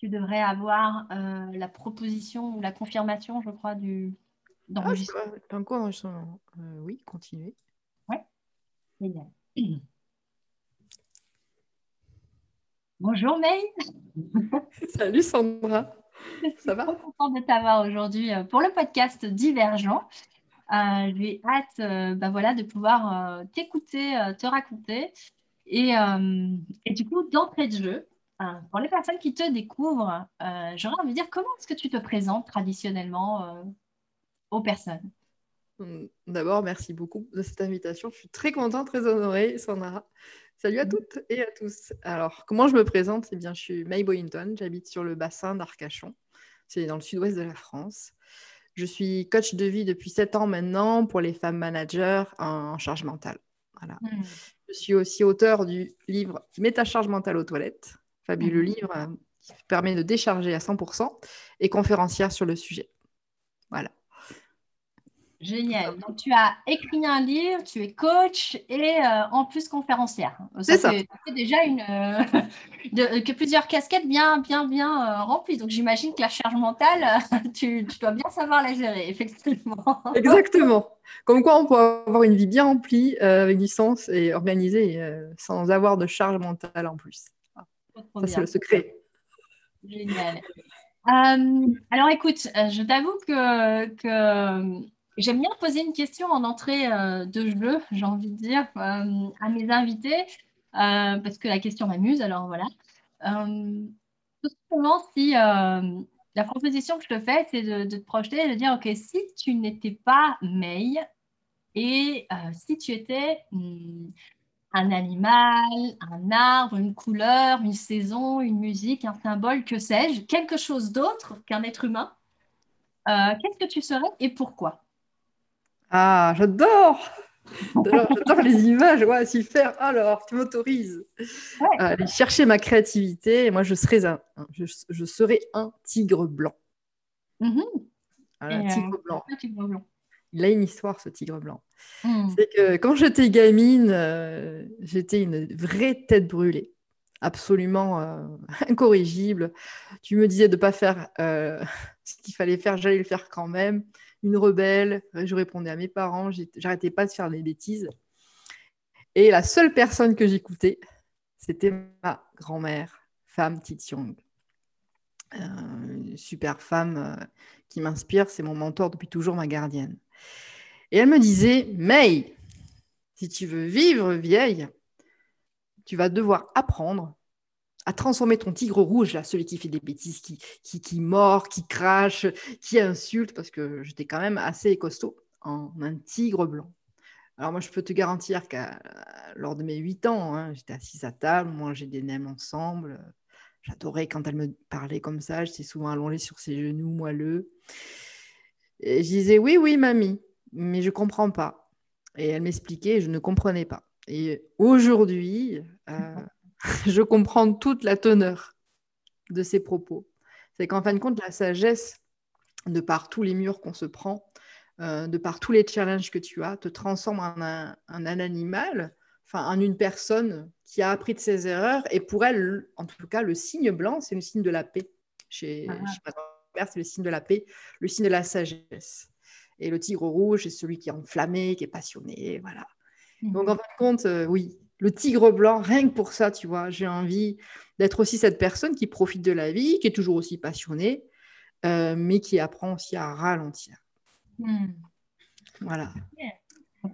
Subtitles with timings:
[0.00, 4.14] tu devrais avoir la proposition ou la confirmation, je crois, du
[4.70, 5.34] d'enregistrement.
[5.50, 5.90] Ah, un quoi
[6.86, 7.54] Oui, continuez.
[8.08, 8.16] Oui,
[8.98, 9.26] génial.
[13.00, 13.62] Bonjour May.
[14.88, 15.94] Salut Sandra.
[16.58, 20.08] Ça va Je suis contente de t'avoir aujourd'hui euh, pour le podcast Divergent.
[20.72, 25.12] Euh, J'ai hâte euh, bah voilà, de pouvoir euh, t'écouter, te raconter.
[25.66, 25.92] Et,
[26.84, 28.08] et, du coup, d'entrée de jeu,
[28.70, 30.26] pour les personnes qui te découvrent,
[30.76, 33.64] j'aurais envie de dire comment est-ce que tu te présentes traditionnellement
[34.50, 35.10] aux personnes?
[35.78, 38.10] Hum, D'abord, merci beaucoup de cette invitation.
[38.12, 40.06] Je suis très contente, très honorée, Sandra.
[40.56, 41.94] Salut à toutes et à tous.
[42.02, 43.28] Alors, comment je me présente?
[43.32, 46.14] Eh bien, je suis May Boyington, j'habite sur le bassin d'Arcachon,
[46.68, 48.12] c'est dans le sud-ouest de la France.
[48.74, 53.04] Je suis coach de vie depuis 7 ans maintenant pour les femmes managers en charge
[53.04, 53.38] mentale.
[53.80, 53.98] Voilà.
[54.02, 54.22] Hmm.
[54.68, 57.94] Je suis aussi auteur du livre Métacharge mentale aux toilettes,
[58.30, 58.74] fabuleux hmm.
[58.74, 59.06] livre euh,
[59.40, 61.08] qui permet de décharger à 100%
[61.58, 62.90] et conférencière sur le sujet.
[63.70, 63.90] Voilà.
[65.40, 65.96] Génial.
[65.96, 70.36] Donc, tu as écrit un livre, tu es coach et euh, en plus conférencière.
[70.60, 70.92] C'est ça.
[71.26, 75.56] C'est déjà une, euh, que plusieurs casquettes bien, bien, bien euh, remplies.
[75.56, 77.22] Donc, j'imagine que la charge mentale,
[77.54, 80.02] tu, dois bien savoir la gérer, effectivement.
[80.14, 80.90] Exactement.
[81.24, 85.00] Comme quoi, on peut avoir une vie bien remplie, avec du sens et organisée,
[85.38, 87.24] sans avoir de charge mentale en plus.
[88.14, 88.96] Ça, c'est le secret.
[89.84, 90.40] Génial.
[91.04, 97.50] alors, écoute, je t'avoue que, que J'aime bien poser une question en entrée euh, de
[97.50, 100.22] jeu, j'ai envie de dire, euh, à mes invités,
[100.74, 102.64] euh, parce que la question m'amuse, alors voilà.
[103.22, 108.54] tout simplement, si la proposition que je te fais, c'est de, te projeter et de
[108.54, 110.94] dire, OK, si tu n'étais pas May,
[111.74, 114.08] et si tu étais hmm,
[114.72, 120.56] un animal, un arbre, une couleur, une saison, une musique, un symbole, que sais-je, quelque
[120.56, 122.12] chose d'autre qu'un être humain,
[123.06, 124.84] qu'est-ce que tu serais et pourquoi?
[125.90, 127.00] Ah, j'adore
[127.74, 129.74] J'adore les images, ouais, s'y faire.
[129.80, 131.04] Alors, tu m'autorises
[131.78, 133.50] à aller chercher ma créativité.
[133.50, 134.20] moi, je serais un,
[134.52, 136.54] je, serais un tigre blanc.
[137.40, 137.64] Mm-hmm.
[138.40, 139.24] un tigre, blanc.
[140.32, 141.62] Il a une histoire, ce tigre blanc.
[142.04, 142.28] Mm.
[142.36, 146.72] C'est que quand j'étais gamine, euh, j'étais une vraie tête brûlée,
[147.20, 148.26] absolument euh,
[148.68, 149.52] incorrigible.
[150.02, 151.62] Tu me disais de ne pas faire euh,
[152.04, 153.84] ce qu'il fallait faire, j'allais le faire quand même
[154.22, 155.02] une rebelle.
[155.14, 157.88] Je répondais à mes parents, j'arrêtais pas de faire des bêtises.
[159.14, 160.78] Et la seule personne que j'écoutais,
[161.36, 164.14] c'était ma grand-mère, femme Titiong.
[165.34, 167.24] Euh, super femme euh,
[167.68, 169.96] qui m'inspire, c'est mon mentor depuis toujours, ma gardienne.
[170.90, 172.34] Et elle me disait, May,
[173.14, 174.68] si tu veux vivre vieille,
[175.84, 177.14] tu vas devoir apprendre
[177.86, 181.48] à transformer ton tigre rouge, là, celui qui fait des bêtises, qui, qui, qui mord,
[181.48, 182.26] qui crache,
[182.60, 186.72] qui insulte, parce que j'étais quand même assez costaud, en un tigre blanc.
[187.38, 188.82] Alors moi, je peux te garantir qu'à
[189.34, 193.00] lors de mes huit ans, hein, j'étais assise à table, on mangeait des nems ensemble.
[193.62, 197.50] J'adorais quand elle me parlait comme ça, j'étais souvent allongée sur ses genoux moelleux.
[198.82, 200.20] Et je disais, oui, oui, mamie,
[200.52, 201.70] mais je comprends pas.
[202.16, 203.84] Et elle m'expliquait, je ne comprenais pas.
[204.08, 206.16] Et aujourd'hui, euh,
[206.86, 208.56] je comprends toute la teneur
[209.30, 210.08] de ces propos.
[210.56, 212.00] C'est qu'en fin de compte, la sagesse,
[212.66, 214.26] de par tous les murs qu'on se prend,
[214.80, 218.94] euh, de par tous les challenges que tu as, te transforme en un, animal,
[219.26, 221.82] enfin en une personne qui a appris de ses erreurs.
[221.90, 224.90] Et pour elle, en tout cas, le signe blanc, c'est le signe de la paix.
[225.28, 225.74] Chez, ah.
[226.04, 226.12] ma
[226.56, 227.44] c'est le signe de la paix,
[227.78, 229.08] le signe de la sagesse.
[229.58, 232.66] Et le tigre rouge, c'est celui qui est enflammé, qui est passionné, voilà.
[233.22, 233.32] Mmh.
[233.32, 236.46] Donc en fin de compte, euh, oui, le tigre blanc, rien que pour ça, tu
[236.46, 237.36] vois, j'ai envie
[237.78, 241.04] d'être aussi cette personne qui profite de la vie, qui est toujours aussi passionnée,
[241.66, 243.76] euh, mais qui apprend aussi à ralentir.
[244.38, 244.72] Hmm.
[245.60, 245.92] Voilà.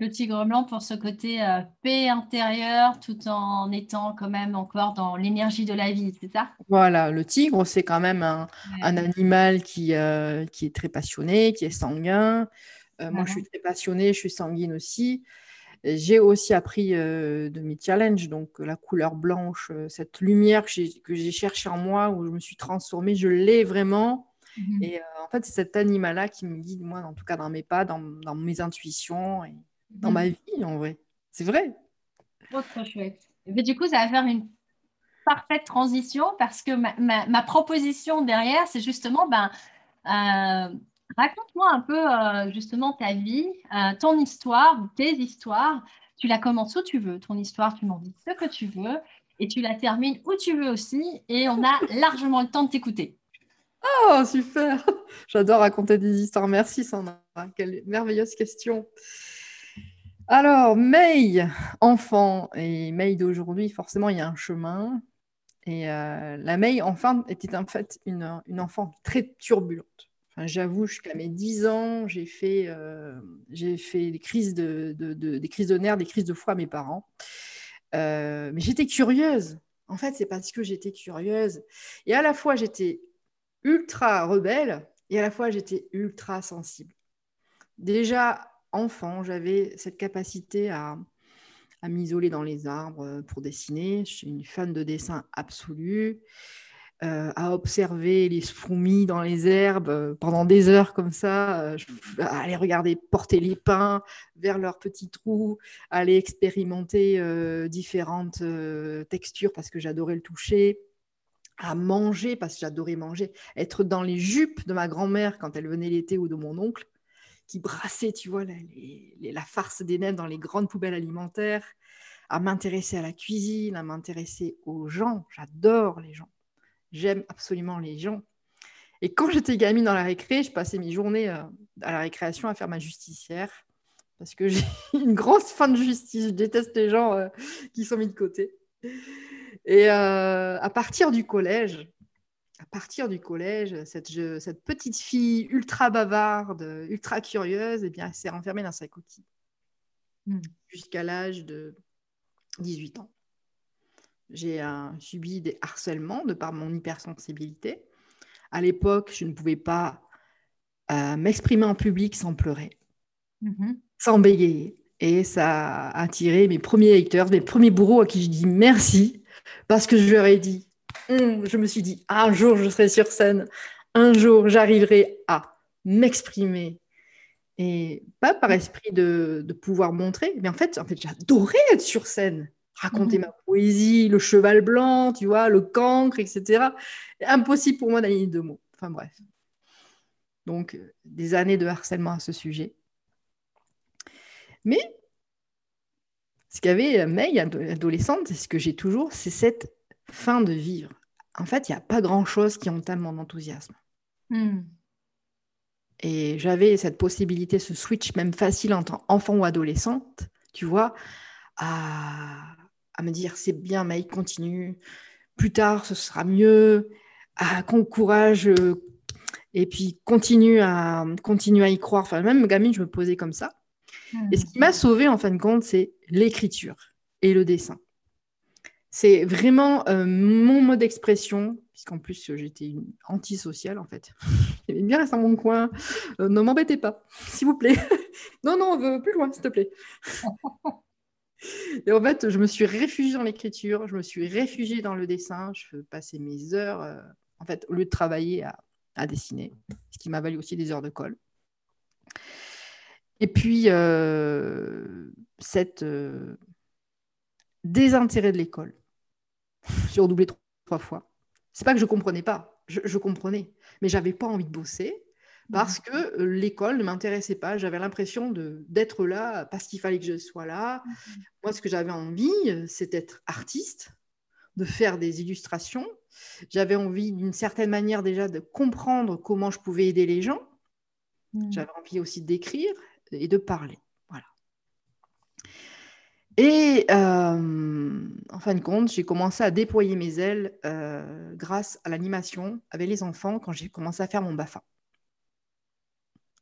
[0.01, 4.95] Le tigre blanc pour ce côté euh, paix intérieure tout en étant quand même encore
[4.95, 6.51] dans l'énergie de la vie, c'est ça?
[6.69, 8.49] Voilà, le tigre, c'est quand même un,
[8.83, 12.49] animal qui, euh, qui est très passionné, qui est sanguin.
[12.99, 15.23] Moi, je suis très passionnée, je suis sanguine aussi.
[15.85, 21.15] J'ai aussi appris euh, de mes challenges, donc la couleur blanche, euh, cette lumière que
[21.15, 24.33] j'ai cherchée en moi, où je me suis transformée, je l'ai vraiment.
[24.57, 24.83] Mhm.
[24.83, 27.49] Et euh, en fait, c'est cet animal-là qui me guide, moi, en tout cas dans
[27.51, 28.01] mes pas, dans,
[28.35, 29.55] mes intuitions et
[29.91, 30.35] dans ma mhm.
[30.47, 30.99] vie, en vrai.
[31.33, 31.75] C'est vrai.
[32.53, 33.21] Oh, trop chouette.
[33.47, 34.49] Mais du coup, ça va faire une
[35.25, 39.51] parfaite transition parce que ma, ma proposition derrière, c'est justement ben,
[41.17, 45.83] Raconte-moi un peu euh, justement ta vie, euh, ton histoire, tes histoires,
[46.19, 48.99] Tu la commences où tu veux, ton histoire, tu m'en dis ce que tu veux,
[49.39, 52.71] et tu la termines où tu veux aussi, et on a largement le temps de
[52.71, 53.17] t'écouter.
[54.09, 54.85] Oh, super
[55.29, 56.49] J'adore raconter des histoires.
[56.49, 57.21] Merci Sandra.
[57.57, 58.87] Quelle merveilleuse question.
[60.29, 61.47] Alors, May,
[61.81, 65.01] enfant, et May d'aujourd'hui, forcément, il y a un chemin.
[65.67, 70.11] Et euh, la May, enfin, était en fait une, enfant très turbulente.
[70.31, 73.21] Enfin, J'avoue, jusqu'à mes 10 ans, j'ai fait, euh,
[73.79, 77.09] fait des, crises de, des crises de nerfs, des crises de foi à mes parents.
[77.95, 79.59] Euh, mais j'étais curieuse.
[79.87, 81.63] En fait, c'est parce que j'étais curieuse.
[82.07, 83.01] Et à la fois, j'étais
[83.63, 86.93] ultra rebelle et à la fois, j'étais ultra sensible.
[87.79, 88.41] Déjà,
[88.77, 90.99] enfant, j'avais cette capacité à,
[91.83, 94.05] m'isoler dans les arbres euh, pour dessiner.
[94.05, 96.21] Je suis une fan de dessin absolue.
[97.05, 101.75] Euh, à observer les fourmis dans les herbes euh, pendant des heures comme ça,
[102.19, 104.03] aller regarder porter les pins
[104.35, 105.59] vers leurs petits trous,
[105.91, 107.21] aller expérimenter
[107.69, 108.43] différentes
[109.11, 110.79] textures parce que j'adorais le toucher,
[111.59, 115.69] à manger parce que j'adorais manger, être dans les jupes de ma grand-mère quand elle
[115.69, 116.87] venait l'été ou de mon oncle,
[117.47, 121.67] qui brassait, tu vois, la, farce des nègres dans les grandes poubelles alimentaires,
[122.29, 125.27] à m'intéresser à la cuisine, à m'intéresser aux gens.
[125.35, 126.29] J'adore les gens.
[126.93, 128.23] J'aime absolument les gens.
[129.03, 131.43] Et quand j'étais gamine dans la récré, je passais mes journées euh,
[131.83, 133.51] à la récréation à faire ma justicière
[134.19, 134.65] parce que j'ai
[134.95, 136.27] une grosse fin de justice.
[136.27, 137.29] Je déteste les gens euh,
[137.75, 138.55] qui sont mis de côté.
[139.65, 141.89] Et euh, à partir du collège,
[142.59, 144.09] à partir du collège, cette,
[144.41, 149.25] cette petite fille ultra bavarde, ultra curieuse, eh bien, elle s'est renfermée dans sa coquille
[150.27, 150.41] hmm.
[150.69, 151.77] jusqu'à l'âge de
[152.59, 153.11] 18 ans.
[154.31, 154.61] J'ai
[154.99, 157.83] subi des harcèlements de par mon hypersensibilité.
[158.51, 160.03] À l'époque, je ne pouvais pas
[160.91, 162.71] euh, m'exprimer en public sans pleurer,
[163.43, 163.79] mm-hmm.
[163.99, 164.77] sans bégayer.
[164.99, 169.23] Et ça a attiré mes premiers lecteurs, mes premiers bourreaux à qui je dis merci,
[169.69, 170.66] parce que je leur ai dit
[171.09, 173.47] je me suis dit, un jour je serai sur scène,
[173.95, 176.81] un jour j'arriverai à m'exprimer.
[177.59, 182.07] Et pas par esprit de, pouvoir montrer, mais en fait, en fait j'adorais être sur
[182.07, 183.25] scène, raconter mhm.
[183.27, 186.69] ma poésie, le cheval blanc, tu vois, le cancre, etc.
[187.25, 188.61] Impossible pour moi d'aller deux mots.
[188.75, 189.11] Enfin bref.
[190.45, 192.75] Donc, des années de harcèlement à ce sujet.
[194.65, 194.79] Mais
[196.51, 199.76] ce qu'avait May, adolescente, c'est ce que j'ai toujours, c'est cette
[200.11, 200.91] fin de vivre,
[201.39, 203.75] en fait, il n'y a pas grand-chose qui entame mon enthousiasme.
[204.31, 204.63] Hmm.
[206.01, 210.95] Et j'avais cette possibilité, ce switch même facile entre enfant ou adolescente, tu vois,
[211.57, 212.57] à,
[213.03, 214.79] me dire c'est bien, Maï, continue,
[215.37, 216.91] plus tard ce sera mieux,
[217.37, 218.51] à courage,
[219.55, 222.05] et puis continue à, continue à y croire.
[222.05, 223.53] Enfin, même gamine, je me posais comme ça.
[224.13, 224.29] Hmm.
[224.33, 226.77] Et ce qui m'a sauvée, en fin de compte, c'est l'écriture
[227.23, 227.79] et le dessin.
[228.99, 234.11] C'est vraiment euh, mon mode d'expression, puisqu'en plus euh, j'étais une antisociale en fait.
[234.67, 235.69] J'aimais bien rester dans mon coin.
[236.19, 237.77] Euh, ne m'embêtez pas, s'il vous plaît.
[238.43, 239.69] non, non, plus loin, s'il te plaît.
[241.87, 245.07] Et en fait, je me suis réfugiée dans l'écriture, je me suis réfugiée dans le
[245.07, 245.53] dessin.
[245.53, 246.99] Je passais mes heures,
[247.39, 248.59] en fait, au lieu de travailler à,
[248.95, 249.53] à dessiner,
[249.91, 251.19] ce qui m'a valu aussi des heures de colle.
[253.21, 253.65] Et puis,
[255.39, 255.85] cette
[257.63, 258.73] désintérêt de l'école.
[259.93, 260.27] J'ai redoublé
[260.65, 261.11] trois fois.
[261.53, 264.95] C'est pas que je comprenais pas, je, comprenais, mais j'avais pas envie de bosser
[265.51, 267.57] parce que l'école ne m'intéressait pas.
[267.57, 268.33] J'avais l'impression
[268.69, 270.83] d'être là parce qu'il fallait que je sois là.
[271.43, 273.93] Moi, ce que j'avais envie, euh, c'est d'être artiste,
[274.57, 275.87] de faire des illustrations.
[276.51, 280.43] J'avais envie, d'une certaine manière, déjà de comprendre comment je pouvais aider les gens.
[281.33, 281.53] Mmh.
[281.53, 282.73] J'avais envie aussi d'écrire
[283.13, 283.79] et de parler.
[286.37, 291.89] Et euh, en fin de compte, j'ai commencé à déployer mes ailes euh, grâce à
[291.89, 294.63] l'animation avec les enfants quand j'ai commencé à faire mon BAFA.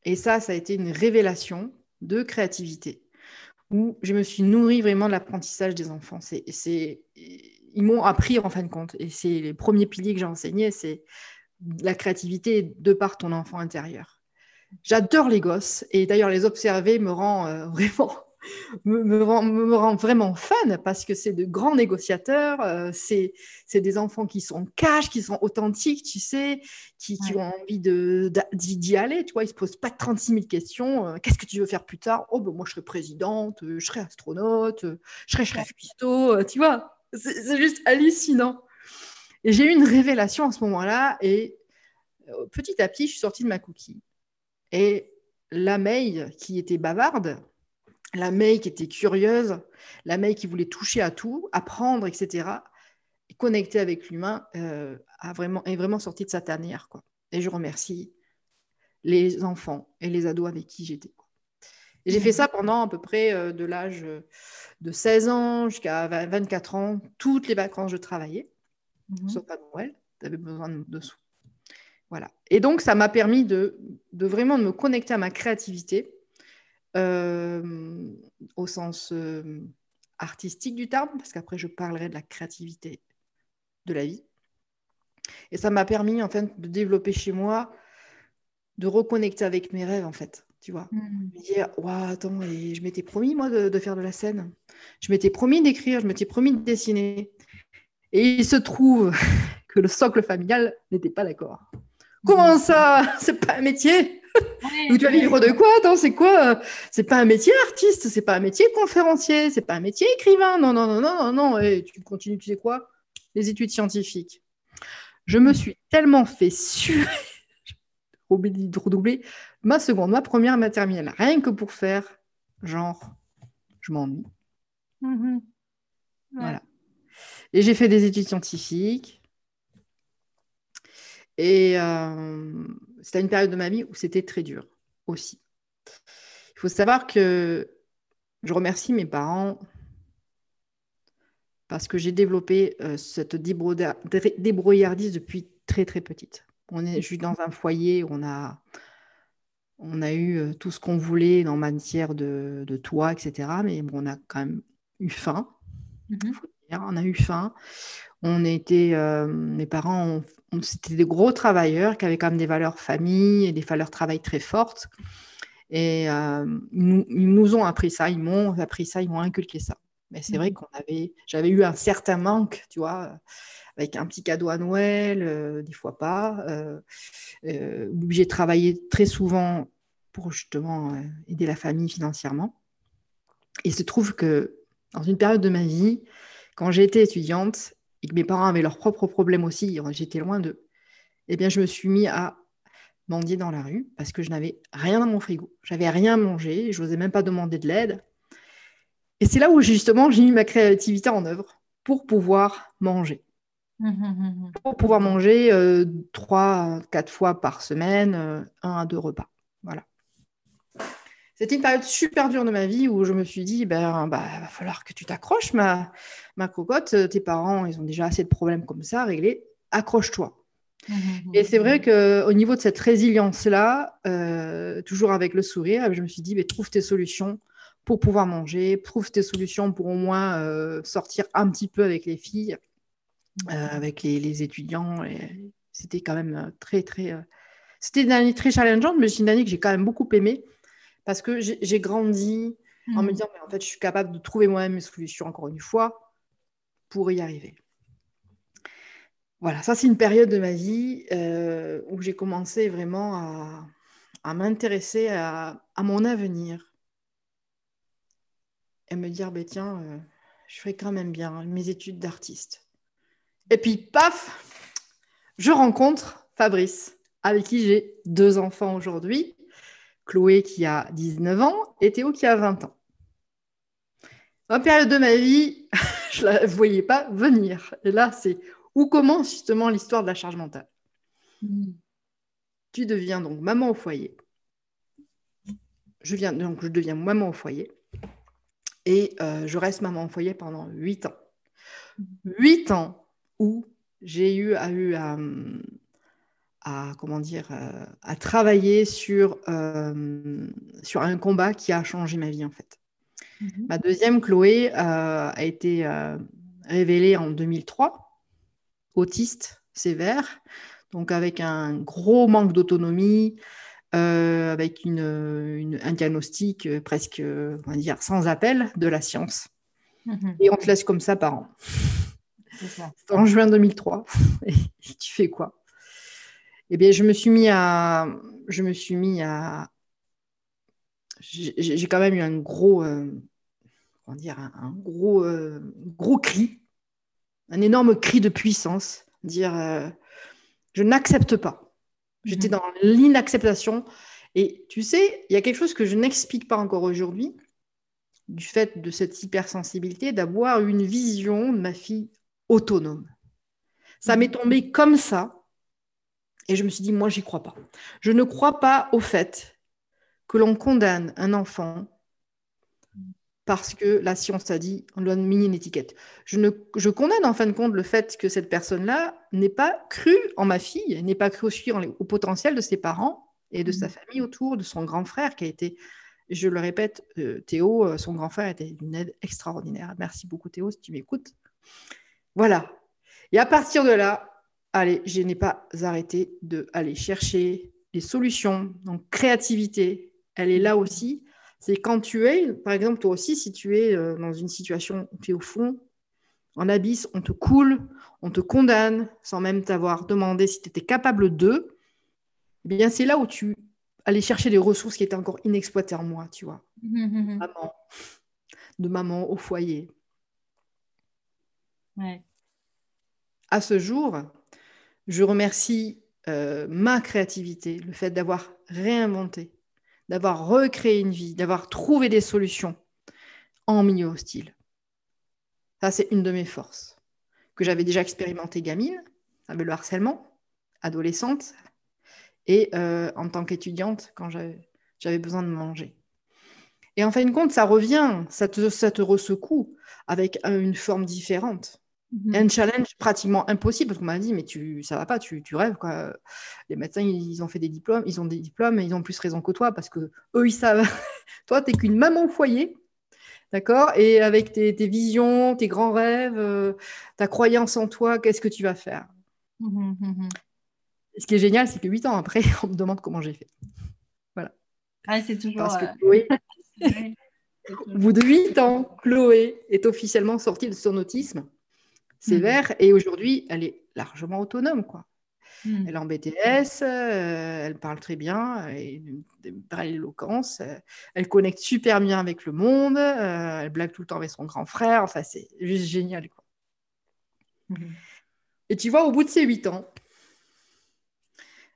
[0.04, 3.02] Et ça, ça a été une révélation de créativité
[3.70, 6.20] où je me suis nourrie vraiment de l'apprentissage des enfants.
[6.20, 6.44] C'est,
[7.16, 8.94] ils m'ont appris en fin de compte.
[8.98, 11.02] Et c'est les premiers piliers que j'ai enseignés, c'est
[11.80, 14.20] la créativité de par ton enfant intérieur.
[14.82, 18.23] J'adore les gosses et d'ailleurs les observer me rend euh, vraiment
[18.84, 23.32] me, rend, vraiment fan parce que c'est de grands négociateurs, euh, c'est
[23.74, 26.60] des enfants qui sont cash, qui sont authentiques, tu sais,
[26.98, 31.06] qui, ont envie d'y aller, tu vois, ils se posent pas 36 000 questions.
[31.06, 32.26] Euh, qu'est-ce que tu veux faire plus tard?
[32.30, 34.84] Oh, ben moi, je serai présidente, euh, je serai astronaute,
[35.26, 38.60] je serai chef cuistot, tu vois, c'est juste hallucinant.
[39.44, 41.58] Et j'ai eu une révélation à ce moment-là et
[42.50, 44.00] petit à petit, je suis sortie de ma cookie.
[44.72, 45.12] Et
[45.50, 47.38] la May, qui était bavarde,
[48.14, 49.60] la May qui était curieuse,
[50.04, 52.48] la May qui voulait toucher à tout, apprendre, etc.,
[53.28, 54.96] et connecter avec l'humain, euh,
[55.34, 56.88] vraiment, est vraiment sortie de sa tanière.
[56.90, 57.02] Quoi.
[57.32, 58.12] Et je remercie
[59.02, 61.12] les enfants et les ados avec qui j'étais.
[62.06, 64.04] J'ai fait ça pendant à peu près euh, de l'âge
[64.82, 67.00] de 16 ans jusqu'à 24 ans.
[67.16, 68.50] Toutes les vacances, je travaillais,
[69.08, 69.28] mmh.
[69.28, 69.94] sauf à Noël.
[70.22, 71.16] Tu besoin de, sous.
[72.10, 72.30] Voilà.
[72.50, 73.78] Et donc, ça m'a permis de,
[74.12, 76.14] de, vraiment de me connecter à ma créativité
[76.96, 78.12] euh,
[78.56, 79.62] au sens euh,
[80.18, 83.00] artistique du terme, parce qu'après, je parlerai de la créativité
[83.86, 84.24] de la vie.
[85.50, 87.72] Et ça m'a permis, en fait, de développer chez moi,
[88.78, 90.46] de reconnecter avec mes rêves, en fait.
[90.60, 90.98] Tu vois, mmh.
[91.34, 94.50] me dire, attends, et je m'étais promis, moi, de, de, faire de la scène.
[95.00, 97.30] Je m'étais promis d'écrire, je m'étais promis de dessiner.
[98.12, 99.12] Et il se trouve
[99.68, 101.60] que le socle familial n'était pas d'accord.
[102.24, 103.14] Comment ça?
[103.20, 104.22] C'est pas un métier?
[104.34, 105.68] Tu vas vivre de quoi?
[105.78, 106.60] Attends, c'est quoi?
[106.90, 110.58] C'est pas un métier artiste, c'est pas un métier conférencier, c'est pas un métier écrivain.
[110.58, 111.58] Non, non, non, non, non, non.
[111.58, 112.88] Et tu continues, tu sais quoi?
[113.34, 114.42] Les études scientifiques.
[115.26, 117.06] Je me suis tellement fait suer,
[118.28, 119.24] oublié de redoubler,
[119.62, 122.04] ma seconde, ma première, ma terminale, rien que pour faire
[122.62, 123.00] genre,
[123.80, 124.26] je m'ennuie.
[125.02, 125.40] Mm-hmm.
[126.32, 126.62] Voilà.
[127.52, 129.22] Et j'ai fait des études scientifiques.
[131.36, 132.66] Et euh,
[133.04, 134.66] c'était une période de ma vie où c'était très dur
[135.06, 135.38] aussi.
[136.56, 137.68] Il faut savoir que
[138.42, 139.60] je remercie mes parents
[141.68, 146.46] parce que j'ai développé euh, cette débrouillardise depuis très très petite.
[146.70, 148.62] On est juste dans un foyer où on a,
[150.14, 153.50] eu euh, tout ce qu'on voulait en matière de, de toit, etc.
[153.62, 154.62] Mais on a quand même
[154.98, 155.46] eu faim.
[156.10, 156.32] Mm-hmm.
[156.86, 157.52] On a eu faim.
[158.22, 160.22] On était, euh, mes parents,
[160.62, 164.20] c'était des gros travailleurs qui avaient quand même des valeurs famille et des valeurs travail
[164.20, 164.88] très fortes.
[165.70, 169.76] Et euh, ils, nous, ont appris ça, ils m'ont appris ça, ils m'ont inculqué ça.
[170.10, 170.54] Mais c'est vrai mmh.
[170.54, 173.18] qu'on avait, j'avais eu un certain manque, tu vois,
[173.76, 176.46] avec un petit cadeau à Noël, euh, des fois pas.
[177.42, 179.68] obligé de travailler très souvent
[180.12, 182.58] pour justement aider la famille financièrement.
[183.64, 184.56] Et il se trouve que
[184.94, 186.02] dans une période de ma vie,
[186.54, 190.64] quand j'étais étudiante et que mes parents avaient leurs propres problèmes aussi, j'étais loin d'eux,
[191.28, 192.36] eh bien, je me suis mis à
[193.08, 195.52] mendier dans la rue parce que je n'avais rien dans mon frigo.
[195.62, 198.04] J'avais rien à manger, je n'osais même pas demander de l'aide.
[199.20, 203.22] Et c'est là où justement j'ai mis ma créativité en œuvre pour pouvoir manger.
[203.80, 208.86] Mmh, mmh, mmh, pour pouvoir manger euh, trois, quatre fois par semaine, euh, un à
[208.86, 209.28] deux repas.
[209.62, 209.84] Voilà.
[211.36, 214.22] C'était une période super dure de ma vie où je me suis dit, ben, bah,
[214.40, 215.90] va falloir que tu t'accroches, ma,
[216.36, 216.94] ma cocotte.
[217.10, 219.44] Tes parents, ils ont déjà assez de problèmes comme ça à régler.
[219.72, 220.36] Accroche-toi.
[220.88, 221.82] Mmh, mmh, Et c'est vrai mmh.
[222.24, 226.70] qu'au niveau de cette résilience-là, euh, toujours avec le sourire, je me suis dit, trouve
[226.70, 227.40] tes solutions
[227.84, 232.06] pour pouvoir manger, trouve tes solutions pour au moins euh, sortir un petit peu avec
[232.06, 232.56] les filles,
[233.50, 235.02] euh, avec les, étudiants.
[235.72, 237.12] C'était quand même très, très.
[237.80, 240.44] C'était une année très challengeante, mais c'est une année que j'ai quand même beaucoup aimée
[241.04, 242.56] parce que j'ai grandi
[242.96, 243.12] en me hmm.
[243.12, 246.12] disant, mais en fait, je suis capable de trouver moi-même mes solutions, encore une fois,
[246.88, 247.54] pour y arriver.
[249.40, 253.66] Voilà, ça, c'est une période de ma vie euh, où j'ai commencé vraiment
[254.22, 256.72] à, m'intéresser à, mon avenir
[258.88, 259.98] et me dire, ben, tiens, euh,
[260.48, 262.66] je ferai quand même bien mes études d'artiste.
[263.50, 264.82] Et puis, paf,
[265.36, 269.33] je rencontre Fabrice, avec qui j'ai deux enfants aujourd'hui.
[270.04, 272.76] Chloé qui a 19 ans et Théo qui a 20 ans.
[274.48, 275.68] En période de ma vie,
[276.12, 277.74] je ne la voyais pas venir.
[277.84, 278.38] Et là, c'est
[278.74, 280.68] où commence justement l'histoire de la charge mentale.
[282.72, 284.16] Tu deviens donc maman au foyer.
[286.02, 287.70] Je, viens, donc, je deviens maman au foyer.
[288.84, 291.14] Et euh, je reste maman au foyer pendant 8 ans.
[292.24, 293.06] 8 ans
[293.38, 293.66] où
[294.02, 295.16] j'ai eu eu à,
[296.64, 300.48] à comment dire euh, à travailler sur, euh,
[300.82, 302.78] sur un combat qui a changé ma vie en fait.
[303.40, 303.66] Mhm.
[303.68, 305.86] Ma deuxième, Chloé, euh, a été
[306.64, 308.22] révélée en 2003,
[308.94, 310.40] autiste sévère,
[310.92, 313.36] donc avec un gros manque d'autonomie,
[313.92, 319.48] avec une, un diagnostic presque, on va dire, sans appel de la science.
[320.06, 320.36] Mhm.
[320.40, 321.48] Et on te laisse comme ça par an.
[322.60, 324.04] C'est en juin 2003.
[324.46, 324.52] Et
[324.94, 325.63] tu fais quoi?
[326.70, 328.08] Eh bien, je me suis mis à.
[328.48, 329.70] Je me suis mis à.
[331.20, 332.82] J'ai quand même eu un gros.
[332.82, 333.10] Euh,
[334.04, 335.60] comment dire Un, gros, euh,
[335.96, 336.60] gros cri.
[337.50, 339.04] Un énorme cri de puissance.
[339.22, 339.88] Dire euh,
[340.72, 341.72] Je n'accepte pas.
[342.24, 342.52] J'étais mhm.
[342.52, 343.84] dans l'inacceptation.
[344.34, 347.36] Et tu sais, il y a quelque chose que je n'explique pas encore aujourd'hui.
[348.28, 352.10] du fait de cette hypersensibilité, d'avoir une vision de ma fille
[352.48, 353.06] autonome.
[354.00, 355.43] Ça m'est tombé comme ça.
[356.48, 357.54] Et je me suis dit, moi, j'y crois pas.
[358.00, 359.56] Je ne crois pas au fait
[360.28, 361.86] que l'on condamne un enfant
[363.44, 365.94] parce que la science a dit, on lui a mis une étiquette.
[366.24, 369.84] Je, ne, je condamne en fin de compte le fait que cette personne-là n'ait pas
[369.90, 373.72] cru en ma fille, n'ait pas cru aussi au potentiel de ses parents et de
[373.72, 375.76] sa famille autour, de son grand frère qui a été,
[376.30, 379.94] je le répète, euh, Théo, euh, son grand frère était une aide extraordinaire.
[379.98, 381.34] Merci beaucoup Théo si tu m'écoutes.
[382.34, 382.70] Voilà.
[383.30, 384.33] Et à partir de là,
[384.74, 388.74] allez, je n'ai pas arrêté d'aller chercher les solutions.
[388.84, 391.24] Donc créativité, elle est là aussi
[391.64, 395.08] c'est quand tu es, par exemple, toi aussi, si tu es euh, dans une situation
[395.10, 395.80] où tu es au fond,
[396.56, 397.88] en abysse, on te coule,
[398.20, 401.78] on te condamne sans même t'avoir demandé si tu étais capable d'eux,
[402.66, 403.56] eh bien, c'est là où tu
[404.04, 406.62] allais chercher des ressources qui étaient encore inexploitées en moi, tu vois.
[406.82, 407.72] Maman,
[408.78, 409.88] de maman au foyer.
[413.48, 414.18] À ce jour,
[415.06, 419.52] je remercie euh, ma créativité, le fait d'avoir réinventé,
[420.08, 422.76] d'avoir recréé une vie, d'avoir trouvé des solutions
[423.66, 424.54] en milieu hostile.
[425.80, 426.96] Ça, c'est une de mes forces
[427.54, 429.02] que j'avais déjà expérimenté gamine,
[429.48, 430.38] avec le harcèlement,
[430.82, 431.54] adolescente,
[432.46, 435.96] et euh, en tant qu'étudiante, quand j'avais besoin de manger.
[436.96, 441.04] Et en fin de compte, ça revient, ça te, ça te ressecoue avec une forme
[441.04, 441.83] différente.
[442.14, 442.34] Mhm.
[442.34, 445.56] Un challenge pratiquement impossible parce qu'on m'a dit mais tu ça va pas tu, tu,
[445.56, 446.16] rêves quoi.
[446.68, 449.18] Les médecins ils ont fait des diplômes, ils ont des diplômes et ils ont plus
[449.18, 450.86] raison que toi parce que eux ils savent.
[451.46, 452.76] toi tu n'es qu'une maman au foyer.
[453.52, 456.72] D'accord Et avec tes, visions, tes grands rêves, euh,
[457.16, 459.06] ta croyance en toi, qu'est-ce que tu vas faire?
[459.60, 460.28] Mhm, mhm,
[461.18, 463.48] Ce qui est génial, c'est que huit ans après, on me demande comment j'ai fait.
[464.34, 464.52] Voilà.
[465.06, 465.58] Ah, c'est toujours.
[465.58, 466.24] Parce que euh,
[467.94, 471.46] au bout de huit ans, Chloé est officiellement sortie de son autisme
[472.24, 472.70] sévère.
[472.70, 472.76] Mmh.
[472.80, 474.84] Et aujourd'hui, elle est largement autonome.
[474.84, 475.06] Quoi.
[475.64, 475.84] Mmh.
[475.86, 480.76] Elle est en BTS, euh, elle parle très bien, elle a une belle éloquence, euh,
[481.14, 484.44] elle connecte super bien avec le monde, euh, elle blague tout le temps avec son
[484.44, 485.02] grand frère.
[485.02, 486.28] Enfin, c'est juste génial.
[486.28, 486.44] Quoi.
[487.70, 487.92] Mmh.
[488.68, 489.90] Et tu vois, au bout de ces huit ans,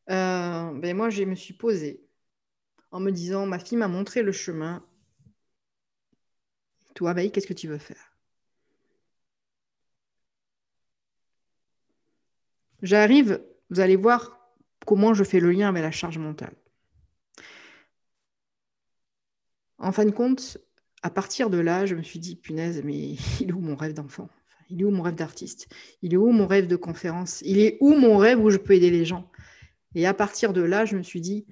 [0.06, 2.02] ben moi, je me suis posée
[2.90, 4.84] en me disant, ma fille m'a montré le chemin.
[6.94, 8.07] Toi, qu'est-ce que tu veux faire?
[12.82, 14.38] J'arrive, vous allez voir
[14.86, 16.54] comment je fais le lien avec la charge mentale.
[19.78, 20.58] En fin de compte,
[21.02, 23.94] à partir de là, je me suis dit, punaise, mais il est où mon rêve
[23.94, 24.28] d'enfant?
[24.70, 25.68] Il est où mon rêve d'artiste?
[26.02, 27.42] Il est où mon rêve de conférence?
[27.42, 29.30] Il est où mon rêve où je peux aider les gens?
[29.94, 31.46] Et à partir de là, je me suis dit,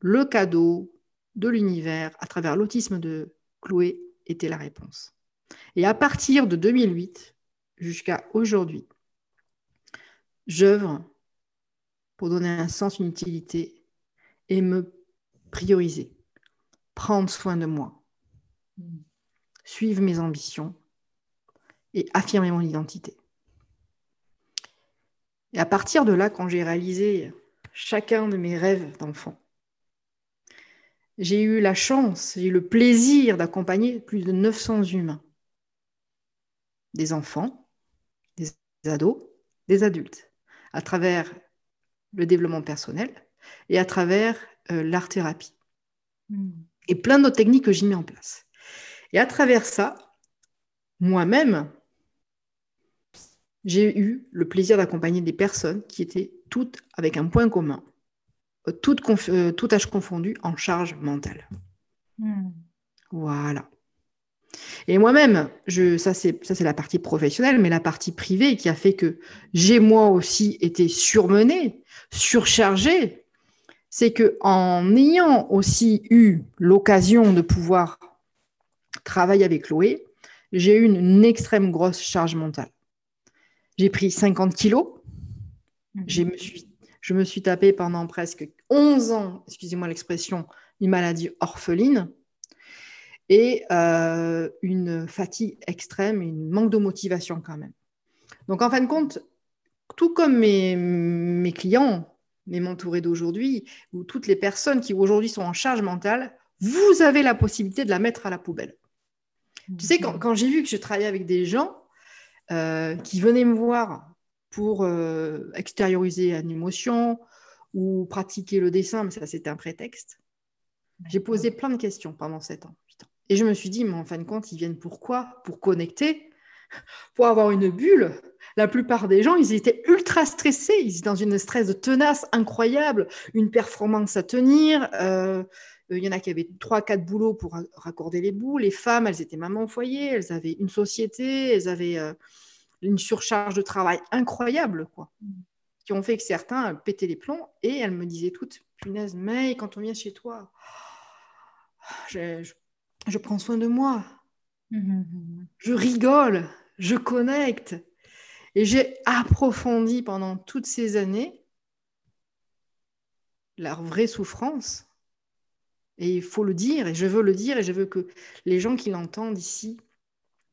[0.00, 0.92] le cadeau
[1.34, 5.14] de l'univers à travers l'autisme de Chloé était la réponse.
[5.76, 7.34] Et à partir de 2008
[7.78, 8.86] jusqu'à aujourd'hui,
[10.48, 11.04] j'œuvre
[12.16, 13.84] pour donner un sens, une utilité
[14.48, 14.92] et me
[15.52, 16.16] prioriser,
[16.94, 18.02] prendre soin de moi,
[19.64, 20.74] suivre mes ambitions
[21.94, 23.16] et affirmer mon identité.
[25.52, 27.32] Et à partir de là, quand j'ai réalisé
[27.72, 29.40] chacun de mes rêves d'enfant,
[31.18, 35.22] j'ai eu la chance, j'ai eu le plaisir d'accompagner plus de 900 humains,
[36.94, 37.68] des enfants,
[38.36, 38.52] des
[38.84, 39.18] ados,
[39.66, 40.27] des adultes
[40.72, 41.32] à travers
[42.14, 43.10] le développement personnel
[43.68, 44.36] et à travers
[44.70, 45.54] euh, l'art-thérapie.
[46.28, 46.50] Hmm.
[46.88, 48.46] Et plein d'autres techniques que j'ai mis en place.
[49.12, 49.96] Et à travers ça,
[51.00, 51.70] moi-même,
[53.64, 57.82] j'ai eu le plaisir d'accompagner des personnes qui étaient toutes avec un point commun,
[58.68, 61.48] euh, toutes, euh, tout âge confondu, en charge mentale.
[62.18, 62.50] Hmm.
[63.10, 63.68] Voilà.
[64.86, 65.48] Et moi-même,
[65.98, 69.18] ça c'est la partie professionnelle, mais la partie privée qui a fait que
[69.52, 73.24] j'ai moi aussi été surmenée, surchargée,
[73.90, 77.98] c'est que en ayant aussi eu l'occasion de pouvoir
[79.04, 80.04] travailler avec Chloé,
[80.52, 82.70] j'ai eu une, extrême grosse charge mentale.
[83.76, 84.86] J'ai pris 50 kilos,
[85.94, 86.04] mhm.
[86.06, 86.68] je me suis
[87.00, 90.46] je me suis tapé pendant presque 11 ans, excusez-moi l'expression,
[90.78, 92.10] une maladie orpheline
[93.28, 97.72] et euh, une fatigue extrême, une manque de motivation quand même.
[98.48, 99.18] Donc en fin de compte,
[99.96, 105.42] tout comme mes, mes clients, mes mentorés d'aujourd'hui, ou toutes les personnes qui aujourd'hui sont
[105.42, 108.76] en charge mentale, vous avez la possibilité de la mettre à la poubelle.
[109.78, 111.76] Tu sais, quand, quand j'ai vu que je travaillais avec des gens
[112.50, 114.14] euh, qui venaient me voir
[114.50, 117.20] pour euh, extérioriser une émotion
[117.74, 120.18] ou pratiquer le dessin, mais ça c'était un prétexte,
[121.10, 122.74] j'ai posé plein de questions pendant sept ans.
[123.28, 126.30] Et je me suis dit, mais en fin de compte, ils viennent pourquoi Pour connecter,
[127.14, 128.12] pour avoir une bulle?
[128.56, 132.26] La plupart des gens, ils étaient ultra stressés, ils étaient dans une stress de tenace
[132.32, 134.88] incroyable, une performance à tenir.
[134.94, 135.44] Euh,
[135.90, 138.58] il y en a qui avaient trois, quatre boulots pour raccorder les bouts.
[138.58, 142.12] Les femmes, elles étaient mamans au foyer, elles avaient une société, elles avaient euh,
[142.82, 145.10] une surcharge de travail incroyable, quoi.
[145.84, 149.56] Qui ont fait que certains pétaient les plombs et elles me disaient toutes, punaise, mais
[149.56, 150.50] quand on vient chez toi,
[152.08, 152.52] je
[153.18, 154.04] prends soin de moi.
[154.72, 155.46] Mm-hmm.
[155.58, 157.76] Je rigole, je connecte.
[158.54, 161.44] Et j'ai approfondi pendant toutes ces années
[163.56, 164.86] leur vraie souffrance.
[165.98, 168.06] Et il faut le dire, et je veux le dire, et je veux que
[168.44, 169.80] les gens qui l'entendent ici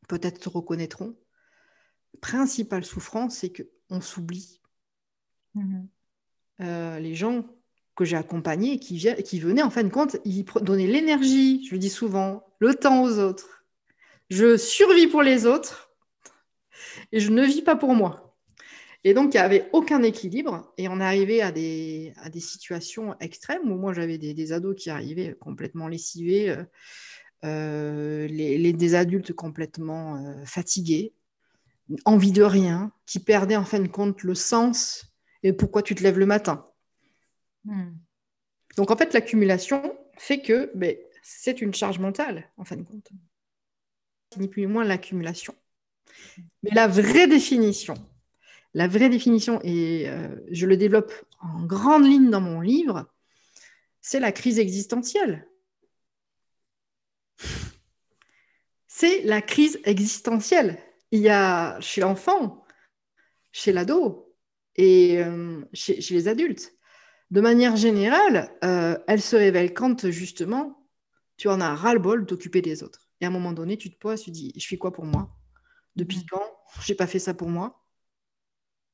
[0.07, 1.15] peut-être se reconnaîtront.
[2.21, 4.61] Principale souffrance, c'est qu'on s'oublie.
[5.55, 5.87] Mm-hmm.
[6.61, 7.45] Euh, les gens
[7.95, 11.79] que j'ai accompagnés, qui, qui venaient, en fin de compte, ils donnaient l'énergie, je le
[11.79, 13.63] dis souvent, le temps aux autres.
[14.29, 15.91] Je survis pour les autres
[17.11, 18.25] et je ne vis pas pour moi.
[19.03, 23.75] Et donc, il n'y avait aucun équilibre et on arrivait à des, situations extrêmes où
[23.75, 26.63] moi, j'avais des, ados qui arrivaient complètement lessivés, euh,
[27.45, 31.13] euh, des adultes complètement euh, fatigués,
[32.05, 36.01] envie de rien, qui perdaient en fin de compte le sens et pourquoi tu te
[36.01, 36.67] lèves le matin.
[37.65, 37.93] Hmm.
[38.77, 43.09] Donc en fait, l'accumulation fait que ben, c'est une charge mentale, en fin de compte.
[44.37, 45.55] Ni plus ni moins l'accumulation.
[46.63, 47.95] Mais la vraie définition,
[48.73, 53.09] la vraie définition, et euh, je le développe en grande ligne dans mon livre,
[54.01, 55.47] c'est la crise existentielle.
[58.87, 60.77] C'est la crise existentielle.
[61.11, 62.65] Il y a chez l'enfant,
[63.51, 64.35] chez l'ado
[64.75, 66.75] et euh, chez, les adultes
[67.31, 70.87] de manière générale, euh, elle se révèle quand justement
[71.37, 73.09] tu en as ras-le-bol d'occuper des autres.
[73.19, 75.05] Et à un moment donné, tu te poses, tu te dis, je fais quoi pour
[75.05, 75.35] moi?
[75.95, 76.25] Depuis mm.
[76.29, 76.43] quand
[76.83, 77.83] j'ai pas fait ça pour moi?